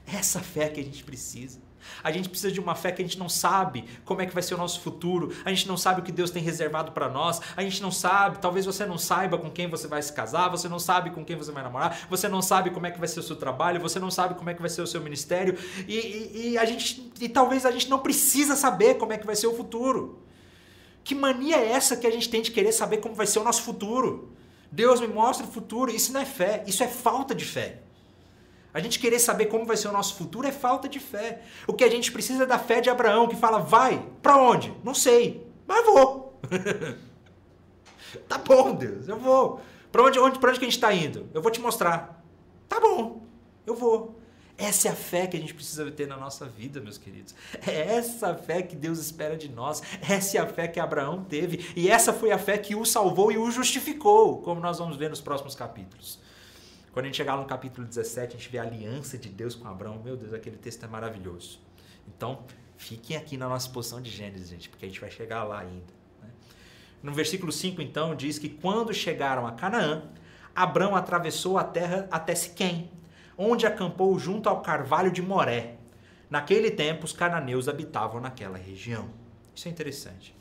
Essa 0.06 0.40
fé 0.40 0.68
que 0.68 0.80
a 0.80 0.84
gente 0.84 1.04
precisa. 1.04 1.60
A 2.02 2.10
gente 2.10 2.28
precisa 2.28 2.52
de 2.52 2.60
uma 2.60 2.74
fé 2.74 2.92
que 2.92 3.02
a 3.02 3.04
gente 3.04 3.18
não 3.18 3.28
sabe 3.28 3.84
como 4.04 4.20
é 4.20 4.26
que 4.26 4.34
vai 4.34 4.42
ser 4.42 4.54
o 4.54 4.58
nosso 4.58 4.80
futuro, 4.80 5.32
a 5.44 5.50
gente 5.50 5.66
não 5.66 5.76
sabe 5.76 6.00
o 6.00 6.04
que 6.04 6.12
Deus 6.12 6.30
tem 6.30 6.42
reservado 6.42 6.92
para 6.92 7.08
nós, 7.08 7.40
a 7.56 7.62
gente 7.62 7.82
não 7.82 7.90
sabe, 7.90 8.38
talvez 8.38 8.64
você 8.64 8.86
não 8.86 8.98
saiba 8.98 9.38
com 9.38 9.50
quem 9.50 9.68
você 9.68 9.86
vai 9.86 10.02
se 10.02 10.12
casar, 10.12 10.48
você 10.48 10.68
não 10.68 10.78
sabe 10.78 11.10
com 11.10 11.24
quem 11.24 11.36
você 11.36 11.50
vai 11.50 11.62
namorar, 11.62 12.06
você 12.08 12.28
não 12.28 12.42
sabe 12.42 12.70
como 12.70 12.86
é 12.86 12.90
que 12.90 12.98
vai 12.98 13.08
ser 13.08 13.20
o 13.20 13.22
seu 13.22 13.36
trabalho, 13.36 13.80
você 13.80 13.98
não 13.98 14.10
sabe 14.10 14.34
como 14.34 14.50
é 14.50 14.54
que 14.54 14.60
vai 14.60 14.70
ser 14.70 14.82
o 14.82 14.86
seu 14.86 15.00
ministério, 15.00 15.58
e, 15.88 15.94
e, 15.94 16.50
e 16.50 16.58
a 16.58 16.64
gente, 16.64 17.12
e 17.20 17.28
talvez 17.28 17.66
a 17.66 17.70
gente 17.70 17.88
não 17.88 17.98
precisa 17.98 18.56
saber 18.56 18.94
como 18.94 19.12
é 19.12 19.18
que 19.18 19.26
vai 19.26 19.36
ser 19.36 19.46
o 19.46 19.54
futuro. 19.54 20.21
Que 21.04 21.14
mania 21.14 21.56
é 21.56 21.72
essa 21.72 21.96
que 21.96 22.06
a 22.06 22.10
gente 22.10 22.28
tem 22.28 22.42
de 22.42 22.50
querer 22.50 22.72
saber 22.72 22.98
como 22.98 23.14
vai 23.14 23.26
ser 23.26 23.38
o 23.38 23.44
nosso 23.44 23.62
futuro? 23.62 24.32
Deus 24.70 25.00
me 25.00 25.08
mostra 25.08 25.46
o 25.46 25.50
futuro. 25.50 25.90
Isso 25.90 26.12
não 26.12 26.20
é 26.20 26.24
fé, 26.24 26.62
isso 26.66 26.82
é 26.82 26.88
falta 26.88 27.34
de 27.34 27.44
fé. 27.44 27.80
A 28.74 28.80
gente 28.80 28.98
querer 28.98 29.18
saber 29.18 29.46
como 29.46 29.66
vai 29.66 29.76
ser 29.76 29.88
o 29.88 29.92
nosso 29.92 30.14
futuro 30.14 30.48
é 30.48 30.52
falta 30.52 30.88
de 30.88 30.98
fé. 30.98 31.42
O 31.66 31.74
que 31.74 31.84
a 31.84 31.90
gente 31.90 32.10
precisa 32.10 32.44
é 32.44 32.46
da 32.46 32.58
fé 32.58 32.80
de 32.80 32.88
Abraão, 32.88 33.28
que 33.28 33.36
fala: 33.36 33.58
vai, 33.58 34.02
para 34.22 34.36
onde? 34.36 34.74
Não 34.82 34.94
sei, 34.94 35.46
mas 35.66 35.84
vou. 35.84 36.40
tá 38.26 38.38
bom, 38.38 38.74
Deus, 38.74 39.08
eu 39.08 39.18
vou. 39.18 39.60
Para 39.90 40.04
onde, 40.04 40.18
onde, 40.18 40.38
pra 40.38 40.50
onde 40.50 40.58
que 40.58 40.64
a 40.64 40.68
gente 40.68 40.78
está 40.78 40.94
indo? 40.94 41.28
Eu 41.34 41.42
vou 41.42 41.50
te 41.50 41.60
mostrar. 41.60 42.24
Tá 42.66 42.80
bom, 42.80 43.22
eu 43.66 43.74
vou. 43.74 44.18
Essa 44.56 44.88
é 44.88 44.90
a 44.90 44.94
fé 44.94 45.26
que 45.26 45.36
a 45.36 45.40
gente 45.40 45.54
precisa 45.54 45.90
ter 45.90 46.06
na 46.06 46.16
nossa 46.16 46.46
vida, 46.46 46.80
meus 46.80 46.98
queridos. 46.98 47.34
É 47.66 47.96
essa 47.96 48.34
fé 48.34 48.62
que 48.62 48.76
Deus 48.76 48.98
espera 48.98 49.36
de 49.36 49.48
nós. 49.48 49.82
Essa 50.08 50.38
é 50.38 50.40
a 50.40 50.46
fé 50.46 50.68
que 50.68 50.78
Abraão 50.78 51.24
teve. 51.24 51.72
E 51.74 51.88
essa 51.88 52.12
foi 52.12 52.30
a 52.30 52.38
fé 52.38 52.58
que 52.58 52.74
o 52.74 52.84
salvou 52.84 53.32
e 53.32 53.38
o 53.38 53.50
justificou, 53.50 54.42
como 54.42 54.60
nós 54.60 54.78
vamos 54.78 54.96
ver 54.96 55.10
nos 55.10 55.20
próximos 55.20 55.54
capítulos. 55.54 56.18
Quando 56.92 57.06
a 57.06 57.08
gente 57.08 57.16
chegar 57.16 57.36
no 57.38 57.46
capítulo 57.46 57.86
17, 57.86 58.36
a 58.36 58.38
gente 58.38 58.50
vê 58.50 58.58
a 58.58 58.62
aliança 58.62 59.16
de 59.16 59.30
Deus 59.30 59.54
com 59.54 59.66
Abraão. 59.66 60.00
Meu 60.04 60.16
Deus, 60.16 60.34
aquele 60.34 60.58
texto 60.58 60.84
é 60.84 60.88
maravilhoso. 60.88 61.58
Então, 62.06 62.44
fiquem 62.76 63.16
aqui 63.16 63.38
na 63.38 63.48
nossa 63.48 63.70
posição 63.70 64.02
de 64.02 64.10
Gênesis, 64.10 64.50
gente, 64.50 64.68
porque 64.68 64.84
a 64.84 64.88
gente 64.88 65.00
vai 65.00 65.10
chegar 65.10 65.44
lá 65.44 65.60
ainda. 65.60 65.92
Né? 66.22 66.28
No 67.02 67.14
versículo 67.14 67.50
5, 67.50 67.80
então, 67.80 68.14
diz 68.14 68.38
que 68.38 68.50
quando 68.50 68.92
chegaram 68.92 69.46
a 69.46 69.52
Canaã, 69.52 70.02
Abraão 70.54 70.94
atravessou 70.94 71.56
a 71.56 71.64
terra 71.64 72.06
até 72.10 72.34
Siquém 72.34 72.90
onde 73.36 73.66
acampou 73.66 74.18
junto 74.18 74.48
ao 74.48 74.60
carvalho 74.60 75.10
de 75.10 75.22
Moré. 75.22 75.76
Naquele 76.30 76.70
tempo, 76.70 77.04
os 77.04 77.12
cananeus 77.12 77.68
habitavam 77.68 78.20
naquela 78.20 78.56
região. 78.56 79.08
Isso 79.54 79.68
é 79.68 79.70
interessante. 79.70 80.34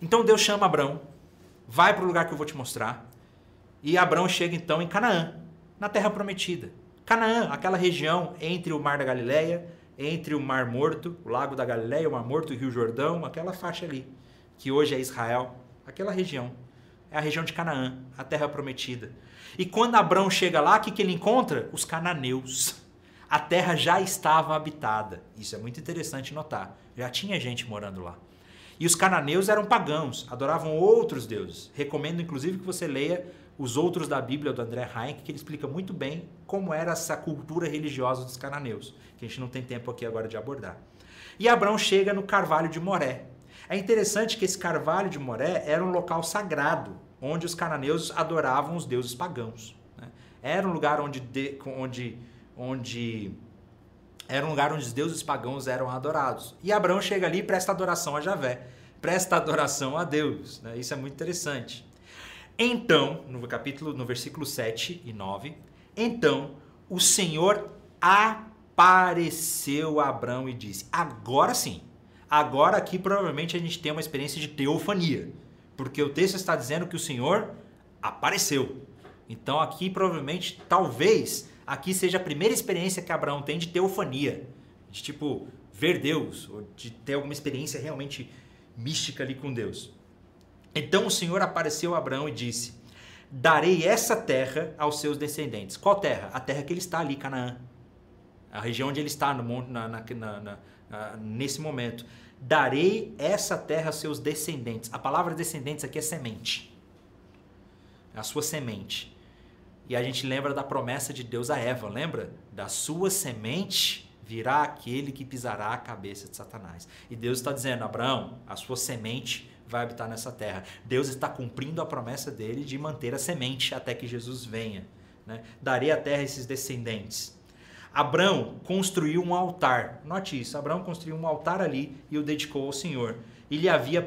Então 0.00 0.24
Deus 0.24 0.40
chama 0.40 0.66
Abraão, 0.66 1.00
vai 1.66 1.94
para 1.94 2.04
o 2.04 2.06
lugar 2.06 2.26
que 2.26 2.32
eu 2.32 2.36
vou 2.36 2.46
te 2.46 2.56
mostrar. 2.56 3.08
E 3.82 3.96
Abraão 3.96 4.28
chega 4.28 4.56
então 4.56 4.82
em 4.82 4.88
Canaã, 4.88 5.34
na 5.78 5.88
terra 5.88 6.10
prometida. 6.10 6.70
Canaã, 7.04 7.48
aquela 7.50 7.76
região 7.76 8.34
entre 8.40 8.72
o 8.72 8.80
Mar 8.80 8.98
da 8.98 9.04
Galileia, 9.04 9.66
entre 9.96 10.34
o 10.34 10.40
Mar 10.40 10.66
Morto, 10.66 11.16
o 11.24 11.28
Lago 11.28 11.56
da 11.56 11.64
Galileia, 11.64 12.08
o 12.08 12.12
Mar 12.12 12.24
Morto 12.24 12.52
o 12.52 12.56
Rio 12.56 12.70
Jordão, 12.70 13.24
aquela 13.24 13.52
faixa 13.52 13.84
ali, 13.84 14.06
que 14.58 14.70
hoje 14.70 14.94
é 14.94 15.00
Israel, 15.00 15.56
aquela 15.86 16.12
região. 16.12 16.52
É 17.10 17.18
a 17.18 17.20
região 17.20 17.44
de 17.44 17.52
Canaã, 17.52 17.98
a 18.16 18.24
terra 18.24 18.48
prometida. 18.48 19.12
E 19.56 19.64
quando 19.64 19.94
Abraão 19.94 20.30
chega 20.30 20.60
lá, 20.60 20.76
o 20.76 20.80
que, 20.80 20.90
que 20.90 21.02
ele 21.02 21.12
encontra? 21.12 21.68
Os 21.72 21.84
cananeus. 21.84 22.76
A 23.28 23.38
terra 23.38 23.74
já 23.74 24.00
estava 24.00 24.54
habitada. 24.54 25.22
Isso 25.36 25.54
é 25.54 25.58
muito 25.58 25.80
interessante 25.80 26.34
notar. 26.34 26.76
Já 26.96 27.08
tinha 27.10 27.38
gente 27.40 27.66
morando 27.66 28.02
lá. 28.02 28.16
E 28.80 28.86
os 28.86 28.94
cananeus 28.94 29.48
eram 29.48 29.64
pagãos, 29.64 30.26
adoravam 30.30 30.76
outros 30.76 31.26
deuses. 31.26 31.70
Recomendo, 31.74 32.22
inclusive, 32.22 32.58
que 32.58 32.64
você 32.64 32.86
leia 32.86 33.26
os 33.58 33.76
outros 33.76 34.06
da 34.06 34.20
Bíblia 34.20 34.52
do 34.52 34.62
André 34.62 34.88
Heinck, 34.94 35.22
que 35.22 35.32
ele 35.32 35.36
explica 35.36 35.66
muito 35.66 35.92
bem 35.92 36.28
como 36.46 36.72
era 36.72 36.92
essa 36.92 37.16
cultura 37.16 37.68
religiosa 37.68 38.24
dos 38.24 38.36
cananeus, 38.36 38.94
que 39.16 39.24
a 39.24 39.28
gente 39.28 39.40
não 39.40 39.48
tem 39.48 39.62
tempo 39.62 39.90
aqui 39.90 40.06
agora 40.06 40.28
de 40.28 40.36
abordar. 40.36 40.78
E 41.38 41.48
Abraão 41.48 41.76
chega 41.76 42.14
no 42.14 42.22
Carvalho 42.22 42.68
de 42.68 42.78
Moré. 42.78 43.24
É 43.68 43.76
interessante 43.76 44.38
que 44.38 44.44
esse 44.44 44.56
Carvalho 44.56 45.10
de 45.10 45.18
Moré 45.18 45.64
era 45.66 45.84
um 45.84 45.90
local 45.90 46.22
sagrado, 46.22 46.96
onde 47.20 47.44
os 47.44 47.54
cananeus 47.54 48.12
adoravam 48.16 48.76
os 48.76 48.86
deuses 48.86 49.14
pagãos. 49.14 49.76
Né? 49.96 50.08
Era 50.42 50.66
um 50.66 50.72
lugar 50.72 51.00
onde, 51.00 51.20
de, 51.20 51.58
onde, 51.66 52.18
onde 52.56 53.32
era 54.26 54.46
um 54.46 54.50
lugar 54.50 54.72
onde 54.72 54.84
os 54.84 54.92
deuses 54.92 55.22
pagãos 55.22 55.66
eram 55.66 55.90
adorados. 55.90 56.54
E 56.62 56.72
Abraão 56.72 57.02
chega 57.02 57.26
ali 57.26 57.38
e 57.38 57.42
presta 57.42 57.72
adoração 57.72 58.16
a 58.16 58.20
Javé, 58.20 58.68
presta 59.02 59.36
adoração 59.36 59.98
a 59.98 60.04
Deus. 60.04 60.62
Né? 60.62 60.78
Isso 60.78 60.94
é 60.94 60.96
muito 60.96 61.14
interessante. 61.14 61.86
Então, 62.58 63.24
no 63.28 63.46
capítulo, 63.46 63.92
no 63.92 64.04
versículo 64.04 64.46
7 64.46 65.02
e 65.04 65.12
9, 65.12 65.56
então 65.96 66.56
o 66.88 66.98
Senhor 66.98 67.70
apareceu 68.00 70.00
a 70.00 70.08
Abraão 70.08 70.48
e 70.48 70.54
disse: 70.54 70.88
Agora 70.90 71.54
sim, 71.54 71.82
agora 72.30 72.76
aqui 72.76 72.98
provavelmente 72.98 73.56
a 73.56 73.60
gente 73.60 73.78
tem 73.78 73.92
uma 73.92 74.00
experiência 74.00 74.40
de 74.40 74.48
teofania 74.48 75.32
porque 75.78 76.02
o 76.02 76.08
texto 76.08 76.34
está 76.34 76.56
dizendo 76.56 76.88
que 76.88 76.96
o 76.96 76.98
Senhor 76.98 77.54
apareceu. 78.02 78.84
Então 79.28 79.60
aqui 79.60 79.88
provavelmente, 79.88 80.60
talvez, 80.68 81.48
aqui 81.64 81.94
seja 81.94 82.18
a 82.18 82.20
primeira 82.20 82.52
experiência 82.52 83.00
que 83.00 83.12
Abraão 83.12 83.42
tem 83.42 83.58
de 83.58 83.68
teofania, 83.68 84.44
de 84.90 85.00
tipo 85.00 85.46
ver 85.72 86.00
Deus, 86.00 86.50
ou 86.50 86.68
de 86.74 86.90
ter 86.90 87.14
alguma 87.14 87.32
experiência 87.32 87.80
realmente 87.80 88.28
mística 88.76 89.22
ali 89.22 89.36
com 89.36 89.54
Deus. 89.54 89.94
Então 90.74 91.06
o 91.06 91.10
Senhor 91.12 91.40
apareceu 91.40 91.94
a 91.94 91.98
Abraão 91.98 92.28
e 92.28 92.32
disse: 92.32 92.74
Darei 93.30 93.84
essa 93.86 94.16
terra 94.16 94.74
aos 94.76 95.00
seus 95.00 95.16
descendentes. 95.16 95.76
Qual 95.76 96.00
terra? 96.00 96.28
A 96.32 96.40
terra 96.40 96.64
que 96.64 96.72
ele 96.72 96.80
está 96.80 96.98
ali, 96.98 97.14
Canaã. 97.14 97.56
A 98.50 98.60
região 98.60 98.88
onde 98.88 98.98
ele 98.98 99.06
está 99.06 99.32
no 99.32 99.44
monte, 99.44 99.70
na, 99.70 99.86
na, 99.86 100.40
na, 100.40 100.58
nesse 101.20 101.60
momento. 101.60 102.04
Darei 102.40 103.14
essa 103.18 103.56
terra 103.56 103.86
aos 103.86 103.96
seus 103.96 104.18
descendentes. 104.18 104.92
A 104.92 104.98
palavra 104.98 105.34
descendentes 105.34 105.84
aqui 105.84 105.98
é 105.98 106.02
semente. 106.02 106.74
A 108.14 108.22
sua 108.22 108.42
semente. 108.42 109.16
E 109.88 109.96
a 109.96 110.02
gente 110.02 110.26
lembra 110.26 110.52
da 110.52 110.62
promessa 110.62 111.12
de 111.12 111.24
Deus 111.24 111.50
a 111.50 111.58
Eva, 111.58 111.88
lembra? 111.88 112.30
Da 112.52 112.68
sua 112.68 113.10
semente 113.10 114.08
virá 114.22 114.62
aquele 114.62 115.10
que 115.10 115.24
pisará 115.24 115.72
a 115.72 115.78
cabeça 115.78 116.28
de 116.28 116.36
Satanás. 116.36 116.86
E 117.08 117.16
Deus 117.16 117.38
está 117.38 117.50
dizendo, 117.50 117.84
Abraão, 117.84 118.38
a 118.46 118.54
sua 118.56 118.76
semente 118.76 119.50
vai 119.66 119.84
habitar 119.84 120.08
nessa 120.08 120.30
terra. 120.30 120.64
Deus 120.84 121.08
está 121.08 121.28
cumprindo 121.28 121.80
a 121.80 121.86
promessa 121.86 122.30
dele 122.30 122.64
de 122.64 122.76
manter 122.76 123.14
a 123.14 123.18
semente 123.18 123.74
até 123.74 123.94
que 123.94 124.06
Jesus 124.06 124.44
venha. 124.44 124.86
Né? 125.26 125.42
Darei 125.62 125.90
a 125.90 125.96
terra 125.96 126.20
a 126.20 126.24
esses 126.24 126.44
descendentes. 126.44 127.37
Abraão 127.92 128.56
construiu 128.64 129.22
um 129.22 129.34
altar. 129.34 130.00
Note 130.04 130.40
isso, 130.40 130.56
Abraão 130.56 130.82
construiu 130.82 131.16
um 131.16 131.26
altar 131.26 131.60
ali 131.60 131.96
e 132.10 132.18
o 132.18 132.22
dedicou 132.22 132.66
ao 132.66 132.72
Senhor. 132.72 133.16
E 133.50 133.56
lhe 133.56 133.68
havia 133.68 134.04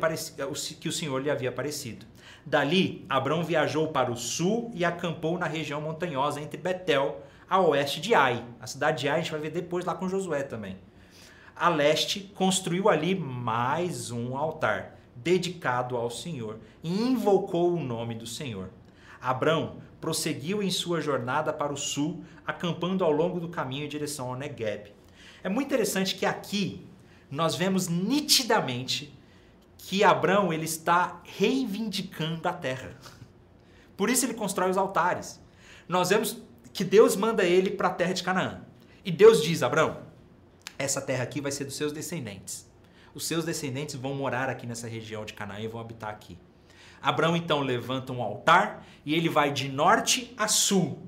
que 0.79 0.87
o 0.87 0.91
Senhor 0.91 1.21
lhe 1.21 1.29
havia 1.29 1.49
aparecido. 1.49 2.05
Dali, 2.45 3.05
Abraão 3.09 3.43
viajou 3.43 3.87
para 3.89 4.11
o 4.11 4.17
sul 4.17 4.71
e 4.73 4.85
acampou 4.85 5.37
na 5.37 5.45
região 5.45 5.81
montanhosa 5.81 6.41
entre 6.41 6.59
Betel, 6.59 7.21
a 7.49 7.59
oeste 7.59 7.99
de 7.99 8.13
Ai. 8.13 8.43
A 8.59 8.67
cidade 8.67 9.01
de 9.01 9.09
Ai 9.09 9.19
a 9.19 9.21
gente 9.21 9.31
vai 9.31 9.41
ver 9.41 9.51
depois 9.51 9.85
lá 9.85 9.93
com 9.93 10.07
Josué 10.07 10.43
também. 10.43 10.77
A 11.55 11.69
leste, 11.69 12.31
construiu 12.35 12.89
ali 12.89 13.13
mais 13.13 14.09
um 14.09 14.35
altar 14.35 14.97
dedicado 15.15 15.95
ao 15.95 16.09
Senhor 16.09 16.59
e 16.83 16.89
invocou 16.89 17.73
o 17.73 17.79
nome 17.79 18.15
do 18.15 18.25
Senhor. 18.25 18.69
Abrão 19.21 19.75
prosseguiu 20.01 20.61
em 20.61 20.69
sua 20.69 20.99
jornada 20.99 21.53
para 21.53 21.71
o 21.71 21.77
sul, 21.77 22.25
acampando 22.45 23.05
ao 23.05 23.11
longo 23.11 23.39
do 23.39 23.47
caminho 23.47 23.85
em 23.85 23.87
direção 23.87 24.29
ao 24.29 24.35
Negueb. 24.35 24.91
É 25.43 25.47
muito 25.47 25.67
interessante 25.67 26.15
que 26.15 26.25
aqui 26.25 26.85
nós 27.29 27.55
vemos 27.55 27.87
nitidamente 27.87 29.17
que 29.77 30.03
Abrão 30.03 30.51
ele 30.51 30.65
está 30.65 31.21
reivindicando 31.23 32.47
a 32.49 32.53
terra. 32.53 32.97
Por 33.95 34.09
isso 34.09 34.25
ele 34.25 34.33
constrói 34.33 34.69
os 34.69 34.77
altares. 34.77 35.39
Nós 35.87 36.09
vemos 36.09 36.41
que 36.73 36.83
Deus 36.83 37.15
manda 37.15 37.43
ele 37.43 37.69
para 37.69 37.87
a 37.87 37.93
terra 37.93 38.13
de 38.13 38.23
Canaã. 38.23 38.61
E 39.05 39.11
Deus 39.11 39.41
diz: 39.41 39.63
Abrão, 39.63 40.01
essa 40.77 40.99
terra 40.99 41.23
aqui 41.23 41.39
vai 41.39 41.51
ser 41.51 41.65
dos 41.65 41.75
seus 41.75 41.93
descendentes 41.93 42.71
os 43.13 43.25
seus 43.25 43.43
descendentes 43.43 43.95
vão 43.95 44.13
morar 44.13 44.49
aqui 44.49 44.65
nessa 44.65 44.87
região 44.87 45.25
de 45.25 45.33
Canaã 45.33 45.59
e 45.59 45.67
vão 45.67 45.81
habitar 45.81 46.09
aqui. 46.09 46.37
Abraão 47.01 47.35
então 47.35 47.59
levanta 47.59 48.13
um 48.13 48.21
altar 48.21 48.85
e 49.05 49.15
ele 49.15 49.29
vai 49.29 49.51
de 49.51 49.69
norte 49.69 50.33
a 50.37 50.47
sul. 50.47 50.99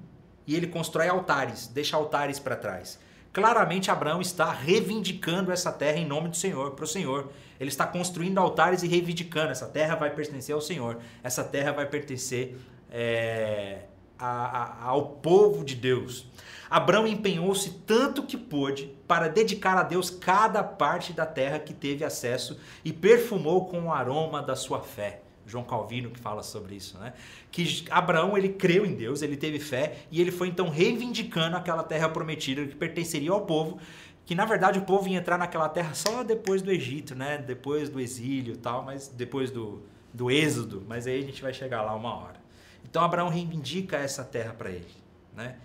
E 0.46 0.56
ele 0.56 0.68
constrói 0.68 1.08
altares, 1.08 1.68
deixa 1.68 1.96
altares 1.96 2.40
para 2.40 2.56
trás. 2.56 3.00
Claramente 3.32 3.90
Abraão 3.90 4.22
está 4.22 4.52
reivindicando 4.52 5.52
essa 5.52 5.72
terra 5.72 5.98
em 5.98 6.06
nome 6.06 6.30
do 6.30 6.38
Senhor, 6.38 6.72
para 6.72 6.86
o 6.86 6.88
Senhor. 6.88 7.32
Ele 7.60 7.70
está 7.70 7.88
construindo 7.88 8.38
altares 8.38 8.84
e 8.84 8.88
reivindicando. 8.88 9.52
Essa 9.52 9.66
terra 9.66 9.96
vai 9.96 10.12
pertencer 10.12 10.54
ao 10.54 10.62
Senhor. 10.62 11.00
Essa 11.24 11.44
terra 11.44 11.72
vai 11.72 11.88
pertencer 11.88 12.58
é, 12.92 13.86
a, 14.20 14.28
a, 14.28 14.86
ao 14.86 15.08
povo 15.08 15.66
de 15.66 15.76
Deus. 15.76 16.28
Abraão 16.70 17.08
empenhou-se 17.08 17.72
tanto 17.88 18.22
que 18.22 18.38
pôde 18.38 18.96
para 19.08 19.28
dedicar 19.28 19.78
a 19.78 19.84
Deus 19.84 20.12
cada 20.12 20.64
parte 20.64 21.12
da 21.12 21.26
terra 21.26 21.58
que 21.58 21.74
teve 21.74 22.04
acesso 22.04 22.60
e 22.86 22.94
perfumou 22.94 23.66
com 23.66 23.86
o 23.86 23.92
aroma 23.92 24.44
da 24.44 24.56
sua 24.56 24.80
fé. 24.80 25.23
João 25.46 25.64
Calvino 25.64 26.10
que 26.10 26.20
fala 26.20 26.44
sobre 26.44 26.76
isso, 26.76 26.98
né? 26.98 27.14
Que 27.52 27.86
Abraão 27.90 28.38
ele 28.38 28.50
creu 28.50 28.86
em 28.86 28.96
Deus, 28.96 29.22
ele 29.22 29.38
teve 29.38 29.60
fé 29.60 30.06
e 30.12 30.22
ele 30.22 30.32
foi 30.32 30.48
então 30.48 30.70
reivindicando 30.70 31.58
aquela 31.58 31.84
terra 31.84 32.10
prometida 32.10 32.66
que 32.66 32.76
pertenceria 32.76 33.32
ao 33.32 33.42
povo, 33.42 33.80
que 34.26 34.34
na 34.36 34.46
verdade 34.46 34.80
o 34.80 34.84
povo 34.84 35.08
ia 35.10 35.18
entrar 35.18 35.38
naquela 35.38 35.68
terra 35.68 35.94
só 35.94 36.24
depois 36.24 36.62
do 36.62 36.72
Egito, 36.72 37.14
né? 37.16 37.38
Depois 37.38 37.90
do 37.90 38.00
exílio 38.00 38.54
e 38.54 38.58
tal, 38.58 38.84
mas 38.84 39.08
depois 39.08 39.52
do, 39.52 39.84
do 40.14 40.32
êxodo, 40.32 40.84
mas 40.88 41.08
aí 41.08 41.20
a 41.20 41.26
gente 41.26 41.42
vai 41.42 41.54
chegar 41.54 41.82
lá 41.82 41.96
uma 41.96 42.16
hora. 42.16 42.42
Então 42.84 43.04
Abraão 43.04 43.30
reivindica 43.30 43.98
essa 43.98 44.24
terra 44.24 44.54
para 44.54 44.70
ele, 44.70 44.88
né? 45.36 45.58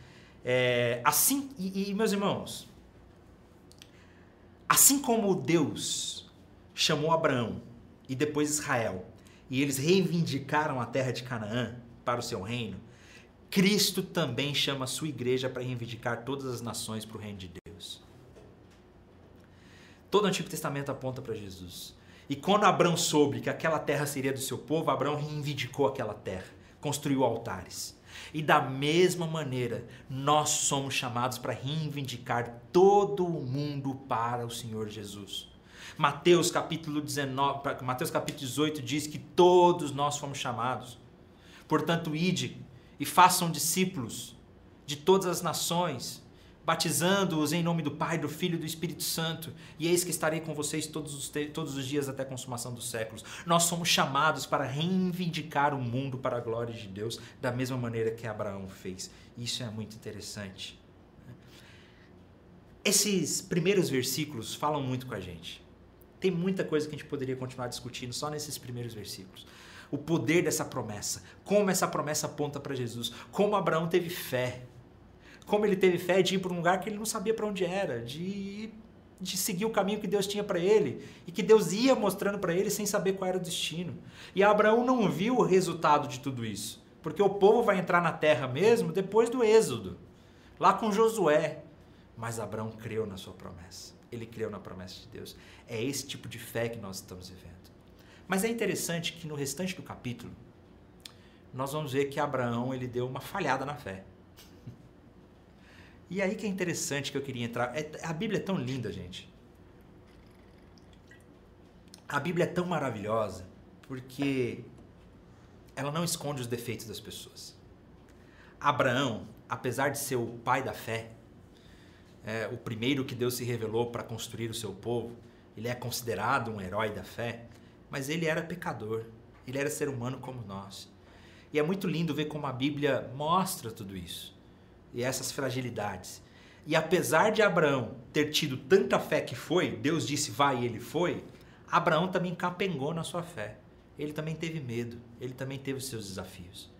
É, 0.44 1.00
assim, 1.04 1.50
e, 1.58 1.90
e 1.90 1.94
meus 1.94 2.12
irmãos, 2.12 2.68
assim 4.68 4.98
como 5.00 5.34
Deus 5.34 6.30
chamou 6.74 7.12
Abraão 7.12 7.60
e 8.08 8.14
depois 8.14 8.50
Israel, 8.50 9.04
e 9.50 9.62
eles 9.62 9.78
reivindicaram 9.78 10.80
a 10.80 10.86
terra 10.86 11.12
de 11.12 11.22
Canaã 11.22 11.76
para 12.04 12.20
o 12.20 12.22
seu 12.22 12.42
reino, 12.42 12.78
Cristo 13.50 14.02
também 14.02 14.54
chama 14.54 14.84
a 14.84 14.88
sua 14.88 15.08
igreja 15.08 15.48
para 15.48 15.62
reivindicar 15.62 16.24
todas 16.24 16.46
as 16.46 16.60
nações 16.60 17.04
para 17.04 17.16
o 17.16 17.20
reino 17.20 17.38
de 17.38 17.50
Deus. 17.64 18.02
Todo 20.10 20.24
o 20.24 20.26
Antigo 20.26 20.48
Testamento 20.48 20.90
aponta 20.90 21.22
para 21.22 21.34
Jesus. 21.34 21.94
E 22.28 22.36
quando 22.36 22.64
Abraão 22.64 22.96
soube 22.96 23.40
que 23.40 23.48
aquela 23.48 23.78
terra 23.78 24.06
seria 24.06 24.32
do 24.32 24.40
seu 24.40 24.58
povo, 24.58 24.90
Abraão 24.90 25.16
reivindicou 25.16 25.86
aquela 25.86 26.12
terra, 26.12 26.46
construiu 26.80 27.24
altares. 27.24 27.98
E 28.34 28.42
da 28.42 28.60
mesma 28.60 29.26
maneira, 29.26 29.86
nós 30.10 30.50
somos 30.50 30.92
chamados 30.92 31.38
para 31.38 31.52
reivindicar 31.52 32.60
todo 32.70 33.24
o 33.24 33.46
mundo 33.46 33.94
para 33.94 34.44
o 34.44 34.50
Senhor 34.50 34.88
Jesus. 34.88 35.48
Mateus 35.98 36.48
capítulo 36.48 37.00
19, 37.00 37.82
Mateus 37.82 38.08
capítulo 38.08 38.46
18 38.46 38.80
diz 38.80 39.08
que 39.08 39.18
todos 39.18 39.90
nós 39.90 40.16
fomos 40.16 40.38
chamados. 40.38 40.96
Portanto, 41.66 42.14
ide 42.14 42.56
e 43.00 43.04
façam 43.04 43.50
discípulos 43.50 44.36
de 44.86 44.94
todas 44.94 45.26
as 45.26 45.42
nações, 45.42 46.22
batizando-os 46.64 47.52
em 47.52 47.64
nome 47.64 47.82
do 47.82 47.90
Pai, 47.90 48.16
do 48.16 48.28
Filho 48.28 48.54
e 48.54 48.58
do 48.58 48.64
Espírito 48.64 49.02
Santo, 49.02 49.52
e 49.76 49.88
eis 49.88 50.04
que 50.04 50.12
estarei 50.12 50.38
com 50.38 50.54
vocês 50.54 50.86
todos 50.86 51.14
os, 51.16 51.32
todos 51.52 51.76
os 51.76 51.84
dias 51.84 52.08
até 52.08 52.22
a 52.22 52.26
consumação 52.26 52.72
dos 52.72 52.88
séculos. 52.88 53.24
Nós 53.44 53.64
somos 53.64 53.88
chamados 53.88 54.46
para 54.46 54.62
reivindicar 54.62 55.74
o 55.74 55.80
mundo 55.80 56.16
para 56.16 56.36
a 56.36 56.40
glória 56.40 56.72
de 56.72 56.86
Deus, 56.86 57.18
da 57.40 57.50
mesma 57.50 57.76
maneira 57.76 58.12
que 58.12 58.24
Abraão 58.24 58.68
fez. 58.68 59.10
Isso 59.36 59.64
é 59.64 59.68
muito 59.68 59.96
interessante. 59.96 60.80
Esses 62.84 63.42
primeiros 63.42 63.90
versículos 63.90 64.54
falam 64.54 64.80
muito 64.80 65.04
com 65.04 65.14
a 65.14 65.20
gente. 65.20 65.66
Tem 66.20 66.30
muita 66.30 66.64
coisa 66.64 66.86
que 66.88 66.94
a 66.94 66.98
gente 66.98 67.08
poderia 67.08 67.36
continuar 67.36 67.68
discutindo 67.68 68.12
só 68.12 68.28
nesses 68.28 68.58
primeiros 68.58 68.94
versículos 68.94 69.46
o 69.90 69.98
poder 69.98 70.42
dessa 70.42 70.64
promessa, 70.64 71.22
como 71.44 71.70
essa 71.70 71.88
promessa 71.88 72.26
aponta 72.26 72.60
para 72.60 72.74
Jesus, 72.74 73.12
como 73.32 73.56
Abraão 73.56 73.88
teve 73.88 74.10
fé, 74.10 74.62
como 75.46 75.64
ele 75.64 75.76
teve 75.76 75.98
fé 75.98 76.20
de 76.22 76.34
ir 76.34 76.38
para 76.38 76.52
um 76.52 76.56
lugar 76.56 76.80
que 76.80 76.88
ele 76.88 76.98
não 76.98 77.06
sabia 77.06 77.32
para 77.32 77.46
onde 77.46 77.64
era, 77.64 78.00
de, 78.00 78.70
de 79.20 79.36
seguir 79.36 79.64
o 79.64 79.70
caminho 79.70 80.00
que 80.00 80.06
Deus 80.06 80.26
tinha 80.26 80.44
para 80.44 80.58
ele 80.58 81.02
e 81.26 81.32
que 81.32 81.42
Deus 81.42 81.72
ia 81.72 81.94
mostrando 81.94 82.38
para 82.38 82.54
ele 82.54 82.70
sem 82.70 82.84
saber 82.84 83.14
qual 83.14 83.28
era 83.28 83.38
o 83.38 83.40
destino. 83.40 83.96
E 84.34 84.42
Abraão 84.42 84.84
não 84.84 85.10
viu 85.10 85.38
o 85.38 85.42
resultado 85.42 86.06
de 86.06 86.20
tudo 86.20 86.44
isso, 86.44 86.84
porque 87.02 87.22
o 87.22 87.30
povo 87.30 87.62
vai 87.62 87.78
entrar 87.78 88.02
na 88.02 88.12
terra 88.12 88.46
mesmo 88.46 88.92
depois 88.92 89.30
do 89.30 89.42
Êxodo, 89.42 89.98
lá 90.60 90.74
com 90.74 90.92
Josué. 90.92 91.62
Mas 92.14 92.38
Abraão 92.40 92.70
creu 92.72 93.06
na 93.06 93.16
sua 93.16 93.32
promessa. 93.32 93.97
Ele 94.10 94.26
creu 94.26 94.50
na 94.50 94.58
promessa 94.58 95.00
de 95.00 95.08
Deus. 95.08 95.36
É 95.66 95.82
esse 95.82 96.06
tipo 96.06 96.28
de 96.28 96.38
fé 96.38 96.68
que 96.68 96.78
nós 96.78 96.96
estamos 96.96 97.28
vivendo. 97.28 97.52
Mas 98.26 98.44
é 98.44 98.48
interessante 98.48 99.12
que 99.14 99.26
no 99.26 99.34
restante 99.34 99.74
do 99.74 99.82
capítulo 99.82 100.32
nós 101.52 101.72
vamos 101.72 101.92
ver 101.92 102.06
que 102.06 102.20
Abraão 102.20 102.74
ele 102.74 102.86
deu 102.86 103.06
uma 103.06 103.20
falhada 103.20 103.64
na 103.64 103.74
fé. 103.74 104.04
E 106.10 106.22
aí 106.22 106.34
que 106.34 106.46
é 106.46 106.48
interessante 106.48 107.10
que 107.10 107.18
eu 107.18 107.22
queria 107.22 107.44
entrar. 107.44 107.76
É, 107.76 107.90
a 108.02 108.12
Bíblia 108.12 108.38
é 108.38 108.42
tão 108.42 108.56
linda, 108.56 108.92
gente. 108.92 109.30
A 112.08 112.18
Bíblia 112.18 112.44
é 112.44 112.48
tão 112.48 112.64
maravilhosa 112.64 113.46
porque 113.86 114.64
ela 115.76 115.92
não 115.92 116.04
esconde 116.04 116.40
os 116.40 116.46
defeitos 116.46 116.86
das 116.86 117.00
pessoas. 117.00 117.54
Abraão, 118.60 119.28
apesar 119.48 119.90
de 119.90 119.98
ser 119.98 120.16
o 120.16 120.26
pai 120.38 120.62
da 120.62 120.72
fé, 120.72 121.10
é, 122.28 122.46
o 122.52 122.58
primeiro 122.58 123.06
que 123.06 123.14
Deus 123.14 123.36
se 123.36 123.44
revelou 123.44 123.86
para 123.86 124.02
construir 124.02 124.50
o 124.50 124.54
seu 124.54 124.70
povo, 124.74 125.16
ele 125.56 125.66
é 125.66 125.74
considerado 125.74 126.50
um 126.50 126.60
herói 126.60 126.90
da 126.90 127.02
fé, 127.02 127.46
mas 127.88 128.10
ele 128.10 128.26
era 128.26 128.42
pecador, 128.42 129.06
ele 129.46 129.56
era 129.56 129.70
ser 129.70 129.88
humano 129.88 130.18
como 130.18 130.46
nós. 130.46 130.92
E 131.50 131.58
é 131.58 131.62
muito 131.62 131.88
lindo 131.88 132.14
ver 132.14 132.26
como 132.26 132.46
a 132.46 132.52
Bíblia 132.52 133.10
mostra 133.16 133.70
tudo 133.70 133.96
isso 133.96 134.38
e 134.92 135.02
essas 135.02 135.32
fragilidades. 135.32 136.22
E 136.66 136.76
apesar 136.76 137.30
de 137.30 137.40
Abraão 137.40 137.96
ter 138.12 138.26
tido 138.26 138.58
tanta 138.58 138.98
fé 139.00 139.22
que 139.22 139.34
foi, 139.34 139.70
Deus 139.70 140.06
disse 140.06 140.30
vai 140.30 140.60
e 140.60 140.66
ele 140.66 140.80
foi, 140.80 141.24
Abraão 141.70 142.08
também 142.08 142.34
capengou 142.34 142.92
na 142.92 143.04
sua 143.04 143.22
fé. 143.22 143.56
Ele 143.98 144.12
também 144.12 144.34
teve 144.34 144.60
medo, 144.60 144.98
ele 145.18 145.32
também 145.32 145.58
teve 145.58 145.78
os 145.78 145.88
seus 145.88 146.06
desafios. 146.06 146.70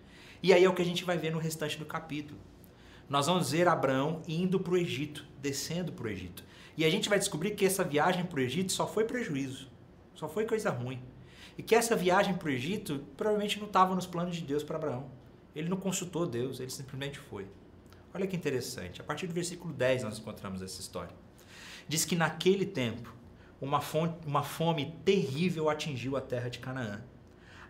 E 0.43 0.53
aí 0.53 0.63
é 0.63 0.69
o 0.69 0.75
que 0.75 0.83
a 0.83 0.85
gente 0.85 1.05
vai 1.05 1.17
ver 1.17 1.33
no 1.33 1.39
restante 1.39 1.79
do 1.79 1.87
capítulo. 1.87 2.39
Nós 3.09 3.27
vamos 3.27 3.51
ver 3.53 3.67
Abraão 3.67 4.23
indo 4.29 4.61
para 4.61 4.75
o 4.75 4.77
Egito, 4.77 5.25
descendo 5.41 5.93
para 5.93 6.07
o 6.07 6.09
Egito. 6.09 6.45
E 6.77 6.85
a 6.85 6.91
gente 6.91 7.09
vai 7.09 7.19
descobrir 7.19 7.53
que 7.53 7.65
essa 7.65 7.83
viagem 7.83 8.25
para 8.25 8.39
o 8.39 8.43
Egito 8.43 8.73
só 8.73 8.87
foi 8.87 9.05
prejuízo, 9.05 9.69
só 10.15 10.29
foi 10.29 10.45
coisa 10.45 10.71
ruim. 10.71 11.03
E 11.57 11.63
que 11.63 11.75
essa 11.75 11.97
viagem 11.97 12.35
para 12.35 12.49
o 12.49 12.51
Egito 12.51 13.05
provavelmente 13.17 13.59
não 13.59 13.67
estava 13.67 13.95
nos 13.95 14.07
planos 14.07 14.37
de 14.37 14.43
Deus 14.43 14.63
para 14.63 14.77
Abraão. 14.77 15.11
Ele 15.57 15.69
não 15.69 15.77
consultou 15.77 16.27
Deus, 16.27 16.61
ele 16.61 16.71
simplesmente 16.71 17.19
foi. 17.19 17.47
Olha 18.15 18.27
que 18.27 18.37
interessante. 18.37 19.01
A 19.01 19.05
partir 19.05 19.27
do 19.27 19.35
versículo 19.35 19.73
10 19.73 20.05
nós 20.05 20.19
encontramos 20.19 20.63
essa 20.63 20.81
história. 20.81 21.15
Diz 21.89 22.05
que 22.05 22.15
naquele 22.15 22.65
tempo 22.65 23.13
uma, 23.61 23.81
fonte, 23.81 24.19
uma 24.27 24.43
fome 24.43 24.95
terrível 25.05 25.69
atingiu 25.69 26.17
a 26.17 26.21
terra 26.21 26.49
de 26.49 26.59
Canaã. 26.59 27.03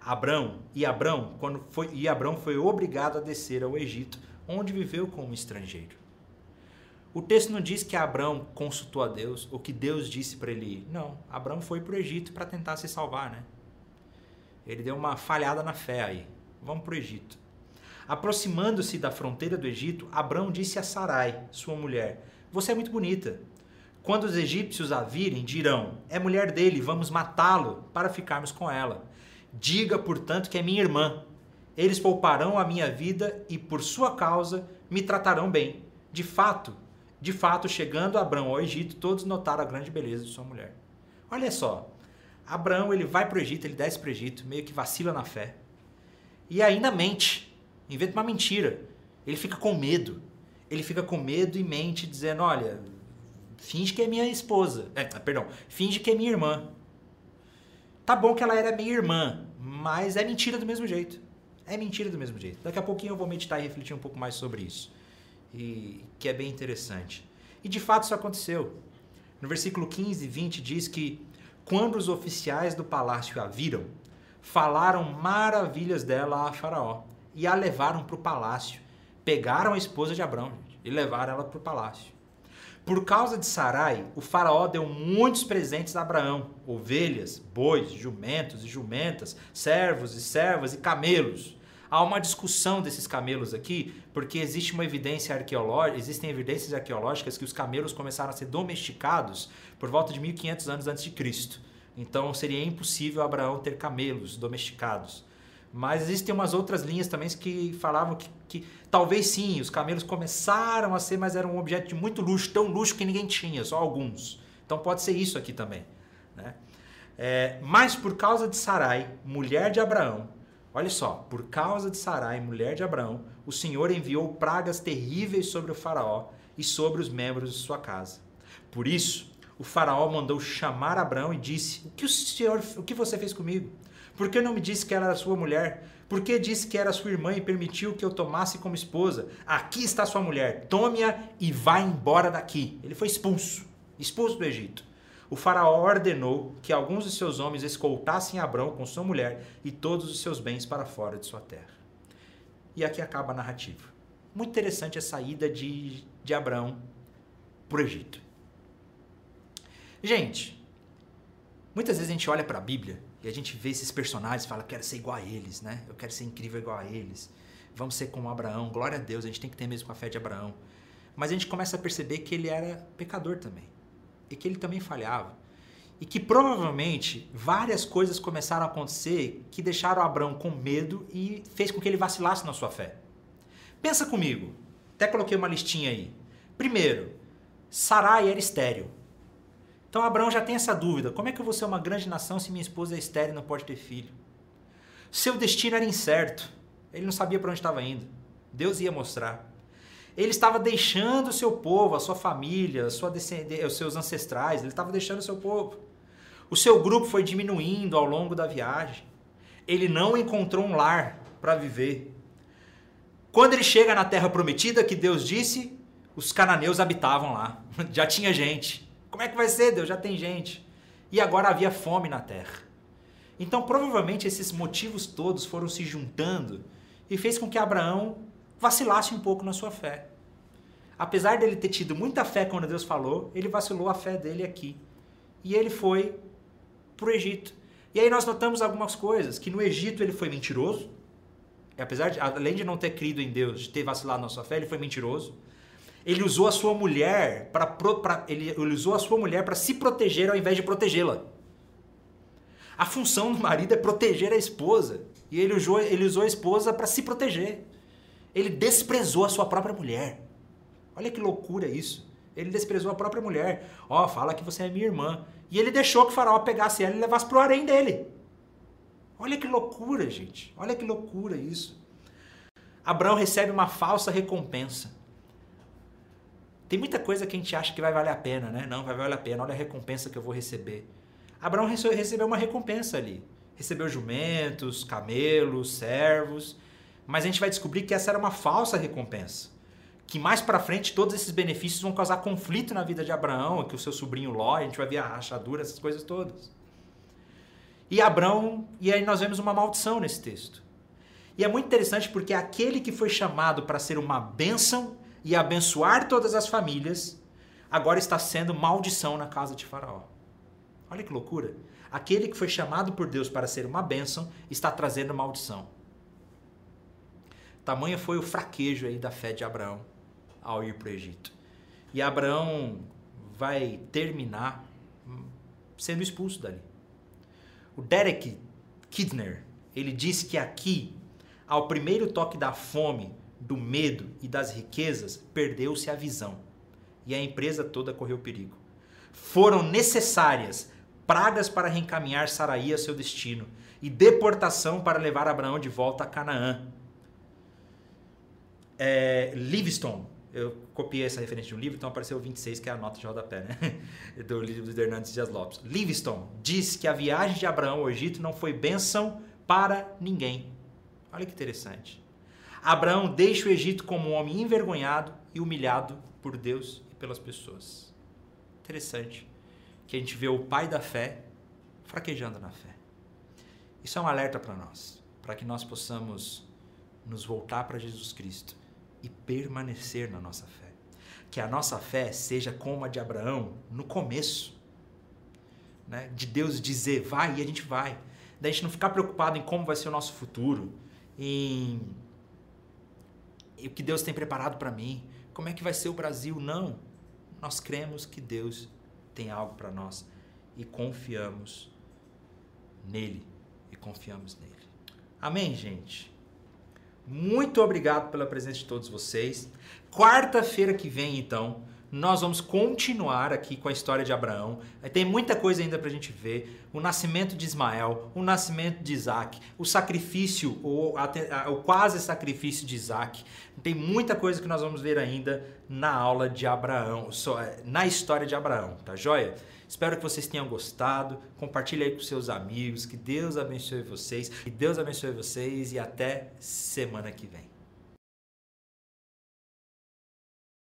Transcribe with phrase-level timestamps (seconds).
[0.01, 4.19] Abrão e Abrão, quando foi, e Abrão foi obrigado a descer ao Egito,
[4.49, 5.97] onde viveu como estrangeiro.
[7.13, 10.67] O texto não diz que Abrão consultou a Deus ou que Deus disse para ele
[10.67, 10.89] ir.
[10.91, 13.43] Não, Abrão foi para o Egito para tentar se salvar, né?
[14.67, 16.27] Ele deu uma falhada na fé aí.
[16.63, 17.39] Vamos para o Egito.
[18.07, 23.41] Aproximando-se da fronteira do Egito, Abrão disse a Sarai, sua mulher: Você é muito bonita.
[24.03, 29.05] Quando os egípcios a virem, dirão: É mulher dele, vamos matá-lo para ficarmos com ela.
[29.53, 31.25] Diga, portanto, que é minha irmã.
[31.79, 35.85] Eles pouparão a minha vida e por sua causa me tratarão bem.
[36.13, 36.77] De fato,
[37.21, 40.75] de fato, chegando Abraão ao Egito, todos notaram a grande beleza de sua mulher.
[41.31, 41.91] Olha só,
[42.47, 45.25] Abraão ele vai para o Egito, ele desce para o Egito, meio que vacila na
[45.25, 45.55] fé.
[46.51, 47.57] E ainda mente,
[47.89, 48.83] inventa uma mentira.
[49.25, 50.21] Ele fica com medo.
[50.69, 52.81] Ele fica com medo e mente, dizendo: Olha,
[53.59, 54.91] Finge que é minha esposa.
[54.95, 56.69] É, perdão, finge que é minha irmã.
[58.07, 61.21] Tá bom que ela era minha irmã, mas é mentira do mesmo jeito.
[61.69, 62.59] É mentira do mesmo jeito.
[62.63, 64.93] Daqui a pouquinho eu vou meditar e refletir um pouco mais sobre isso.
[65.53, 67.29] E que é bem interessante.
[67.63, 68.75] E de fato isso aconteceu.
[69.41, 71.25] No versículo 15 e 20 diz que
[71.65, 73.85] quando os oficiais do palácio a viram,
[74.41, 77.03] falaram maravilhas dela a Faraó
[77.35, 78.81] e a levaram para o palácio.
[79.25, 80.53] Pegaram a esposa de Abraão
[80.83, 82.19] e levaram ela para o palácio.
[82.89, 88.67] Por causa de Sarai, o faraó deu muitos presentes a Abraão: ovelhas, bois, jumentos e
[88.67, 91.58] jumentas, servos e servas e camelos.
[91.91, 97.45] Há uma discussão desses camelos aqui, porque existe uma evidência arqueológica, existem evidências arqueológicas que
[97.45, 99.49] os camelos começaram a ser domesticados
[99.79, 101.61] por volta de 1500 anos antes de Cristo.
[101.97, 105.25] Então seria impossível Abraão ter camelos domesticados.
[105.73, 110.95] Mas existem umas outras linhas também que falavam que, que, talvez sim, os camelos começaram
[110.95, 113.77] a ser, mas eram um objeto de muito luxo, tão luxo que ninguém tinha, só
[113.77, 114.41] alguns.
[114.65, 115.85] Então pode ser isso aqui também.
[116.37, 116.55] Né?
[117.19, 120.29] É, mas por causa de Sarai, mulher de Abraão,
[120.79, 125.73] olha só, por causa de Sarai, mulher de Abraão, o Senhor enviou pragas terríveis sobre
[125.73, 128.21] o faraó e sobre os membros de sua casa.
[128.71, 132.95] Por isso, o faraó mandou chamar Abraão e disse: O que o Senhor, o que
[132.95, 133.73] você fez comigo?
[134.17, 135.85] Por que não me disse que era sua mulher?
[136.09, 139.29] Por que disse que era sua irmã e permitiu que eu tomasse como esposa?
[139.45, 142.79] Aqui está sua mulher, tome-a e vá embora daqui.
[142.85, 143.67] Ele foi expulso,
[143.99, 144.88] expulso do Egito.
[145.31, 150.11] O faraó ordenou que alguns de seus homens escoltassem Abrão com sua mulher e todos
[150.11, 151.69] os seus bens para fora de sua terra.
[152.75, 153.85] E aqui acaba a narrativa.
[154.35, 156.79] Muito interessante a saída de, de Abrão
[157.69, 158.21] para o Egito.
[160.03, 160.65] Gente,
[161.75, 164.49] muitas vezes a gente olha para a Bíblia e a gente vê esses personagens e
[164.49, 165.83] fala, quero ser igual a eles, né?
[165.89, 167.29] Eu quero ser incrível igual a eles.
[167.75, 168.71] Vamos ser como Abraão.
[168.71, 170.55] Glória a Deus, a gente tem que ter mesmo a fé de Abraão.
[171.15, 173.65] Mas a gente começa a perceber que ele era pecador também.
[174.31, 175.37] E que ele também falhava.
[176.01, 181.71] E que provavelmente várias coisas começaram a acontecer que deixaram Abraão com medo e fez
[181.71, 182.97] com que ele vacilasse na sua fé.
[183.83, 184.55] Pensa comigo.
[184.95, 186.13] Até coloquei uma listinha aí.
[186.57, 187.13] Primeiro,
[187.71, 188.91] Sarai era estéreo.
[189.89, 192.39] Então Abraão já tem essa dúvida: como é que eu vou ser uma grande nação
[192.39, 194.13] se minha esposa é estéril e não pode ter filho?
[195.11, 196.53] Seu destino era incerto.
[196.93, 198.07] Ele não sabia para onde estava indo.
[198.53, 199.48] Deus ia mostrar.
[200.19, 204.71] Ele estava deixando o seu povo, a sua família, a sua os seus ancestrais, ele
[204.71, 205.79] estava deixando o seu povo.
[206.51, 209.05] O seu grupo foi diminuindo ao longo da viagem.
[209.65, 212.13] Ele não encontrou um lar para viver.
[213.31, 215.79] Quando ele chega na terra prometida que Deus disse,
[216.17, 217.63] os cananeus habitavam lá.
[217.93, 218.91] Já tinha gente.
[219.13, 219.87] Como é que vai ser, Deus?
[219.87, 220.67] Já tem gente.
[221.13, 222.65] E agora havia fome na terra.
[223.39, 226.65] Então, provavelmente, esses motivos todos foram se juntando
[227.09, 228.27] e fez com que Abraão
[228.59, 230.09] vacilasse um pouco na sua fé.
[230.99, 234.77] Apesar dele ter tido muita fé quando Deus falou, ele vacilou a fé dele aqui.
[235.45, 236.19] E ele foi
[236.97, 237.55] para o Egito.
[237.95, 240.91] E aí nós notamos algumas coisas, que no Egito ele foi mentiroso.
[241.79, 244.57] Apesar de, além de não ter crido em Deus, de ter vacilado na sua fé,
[244.57, 245.37] ele foi mentiroso.
[246.05, 250.31] Ele usou a sua mulher para ele, ele usou a sua mulher para se proteger
[250.31, 251.23] ao invés de protegê-la.
[252.77, 256.73] A função do marido é proteger a esposa e ele usou, ele usou a esposa
[256.73, 257.65] para se proteger.
[258.39, 260.21] Ele desprezou a sua própria mulher.
[260.95, 262.09] Olha que loucura isso.
[262.37, 263.69] Ele desprezou a própria mulher.
[263.89, 265.27] Ó, oh, fala que você é minha irmã.
[265.51, 268.07] E ele deixou que o faraó pegasse ela e levasse pro harém dele.
[269.19, 270.55] Olha que loucura, gente.
[270.57, 271.83] Olha que loucura isso.
[272.85, 274.97] Abraão recebe uma falsa recompensa.
[276.69, 278.67] Tem muita coisa que a gente acha que vai valer a pena, né?
[278.69, 280.89] Não, vai valer a pena, olha a recompensa que eu vou receber.
[281.41, 283.23] Abraão recebeu uma recompensa ali.
[283.57, 286.57] Recebeu jumentos, camelos, servos,
[287.09, 289.49] mas a gente vai descobrir que essa era uma falsa recompensa.
[290.07, 293.75] Que mais para frente todos esses benefícios vão causar conflito na vida de Abraão, que
[293.75, 296.53] o seu sobrinho Ló, a gente vai ver a rachadura, essas coisas todas.
[297.91, 300.63] E Abraão, e aí nós vemos uma maldição nesse texto.
[301.39, 306.09] E é muito interessante porque aquele que foi chamado para ser uma bênção e abençoar
[306.09, 307.19] todas as famílias,
[307.71, 310.03] agora está sendo maldição na casa de Faraó.
[310.91, 311.57] Olha que loucura.
[311.91, 315.78] Aquele que foi chamado por Deus para ser uma bênção está trazendo maldição.
[317.69, 319.83] Tamanho foi o fraquejo aí da fé de Abraão
[320.41, 321.31] ao ir para o Egito.
[321.93, 322.81] E Abraão
[323.37, 324.65] vai terminar
[325.77, 326.63] sendo expulso dali.
[327.77, 328.39] O Derek
[328.89, 329.45] Kidner,
[329.77, 330.97] ele disse que aqui,
[331.47, 336.39] ao primeiro toque da fome, do medo e das riquezas, perdeu-se a visão.
[337.07, 338.57] E a empresa toda correu perigo.
[339.13, 340.73] Foram necessárias
[341.07, 343.47] pragas para reencaminhar Saraí a seu destino
[343.83, 346.67] e deportação para levar Abraão de volta a Canaã.
[348.79, 352.77] É, Livingstone, eu copiei essa referência de um livro, então apareceu 26, que é a
[352.77, 353.59] nota de rodapé, né?
[354.25, 355.61] Do livro de Hernandes Dias Lopes.
[355.65, 360.53] Livingstone diz que a viagem de Abraão ao Egito não foi bênção para ninguém.
[361.13, 362.05] Olha que interessante.
[362.63, 367.93] Abraão deixa o Egito como um homem envergonhado e humilhado por Deus e pelas pessoas.
[368.63, 369.27] Interessante
[369.87, 371.23] que a gente vê o pai da fé
[371.85, 372.77] fraquejando na fé.
[373.83, 376.47] Isso é um alerta para nós, para que nós possamos
[377.07, 378.55] nos voltar para Jesus Cristo
[379.03, 380.73] e permanecer na nossa fé.
[381.31, 384.59] Que a nossa fé seja como a de Abraão no começo.
[385.87, 386.09] Né?
[386.15, 387.99] De Deus dizer vai e a gente vai.
[388.41, 390.73] Da gente não ficar preocupado em como vai ser o nosso futuro,
[391.19, 391.81] em,
[393.57, 396.39] em o que Deus tem preparado para mim, como é que vai ser o Brasil.
[396.41, 396.79] Não.
[397.41, 398.69] Nós cremos que Deus
[399.15, 400.07] tem algo para nós
[400.57, 401.71] e confiamos
[402.85, 403.25] nele
[403.71, 404.55] e confiamos nele.
[405.21, 406.13] Amém, gente.
[407.11, 409.51] Muito obrigado pela presença de todos vocês.
[409.91, 414.59] Quarta-feira que vem, então, nós vamos continuar aqui com a história de Abraão.
[414.93, 416.61] Tem muita coisa ainda para a gente ver.
[416.71, 420.95] O nascimento de Ismael, o nascimento de Isaac, o sacrifício, o,
[421.51, 423.25] o quase sacrifício de Isaac.
[423.63, 427.09] Tem muita coisa que nós vamos ver ainda na aula de Abraão,
[427.65, 429.35] na história de Abraão, tá joia?
[429.69, 431.19] Espero que vocês tenham gostado.
[431.37, 432.87] Compartilhe aí com seus amigos.
[432.87, 434.29] Que Deus abençoe vocês.
[434.29, 437.48] Que Deus abençoe vocês e até semana que vem.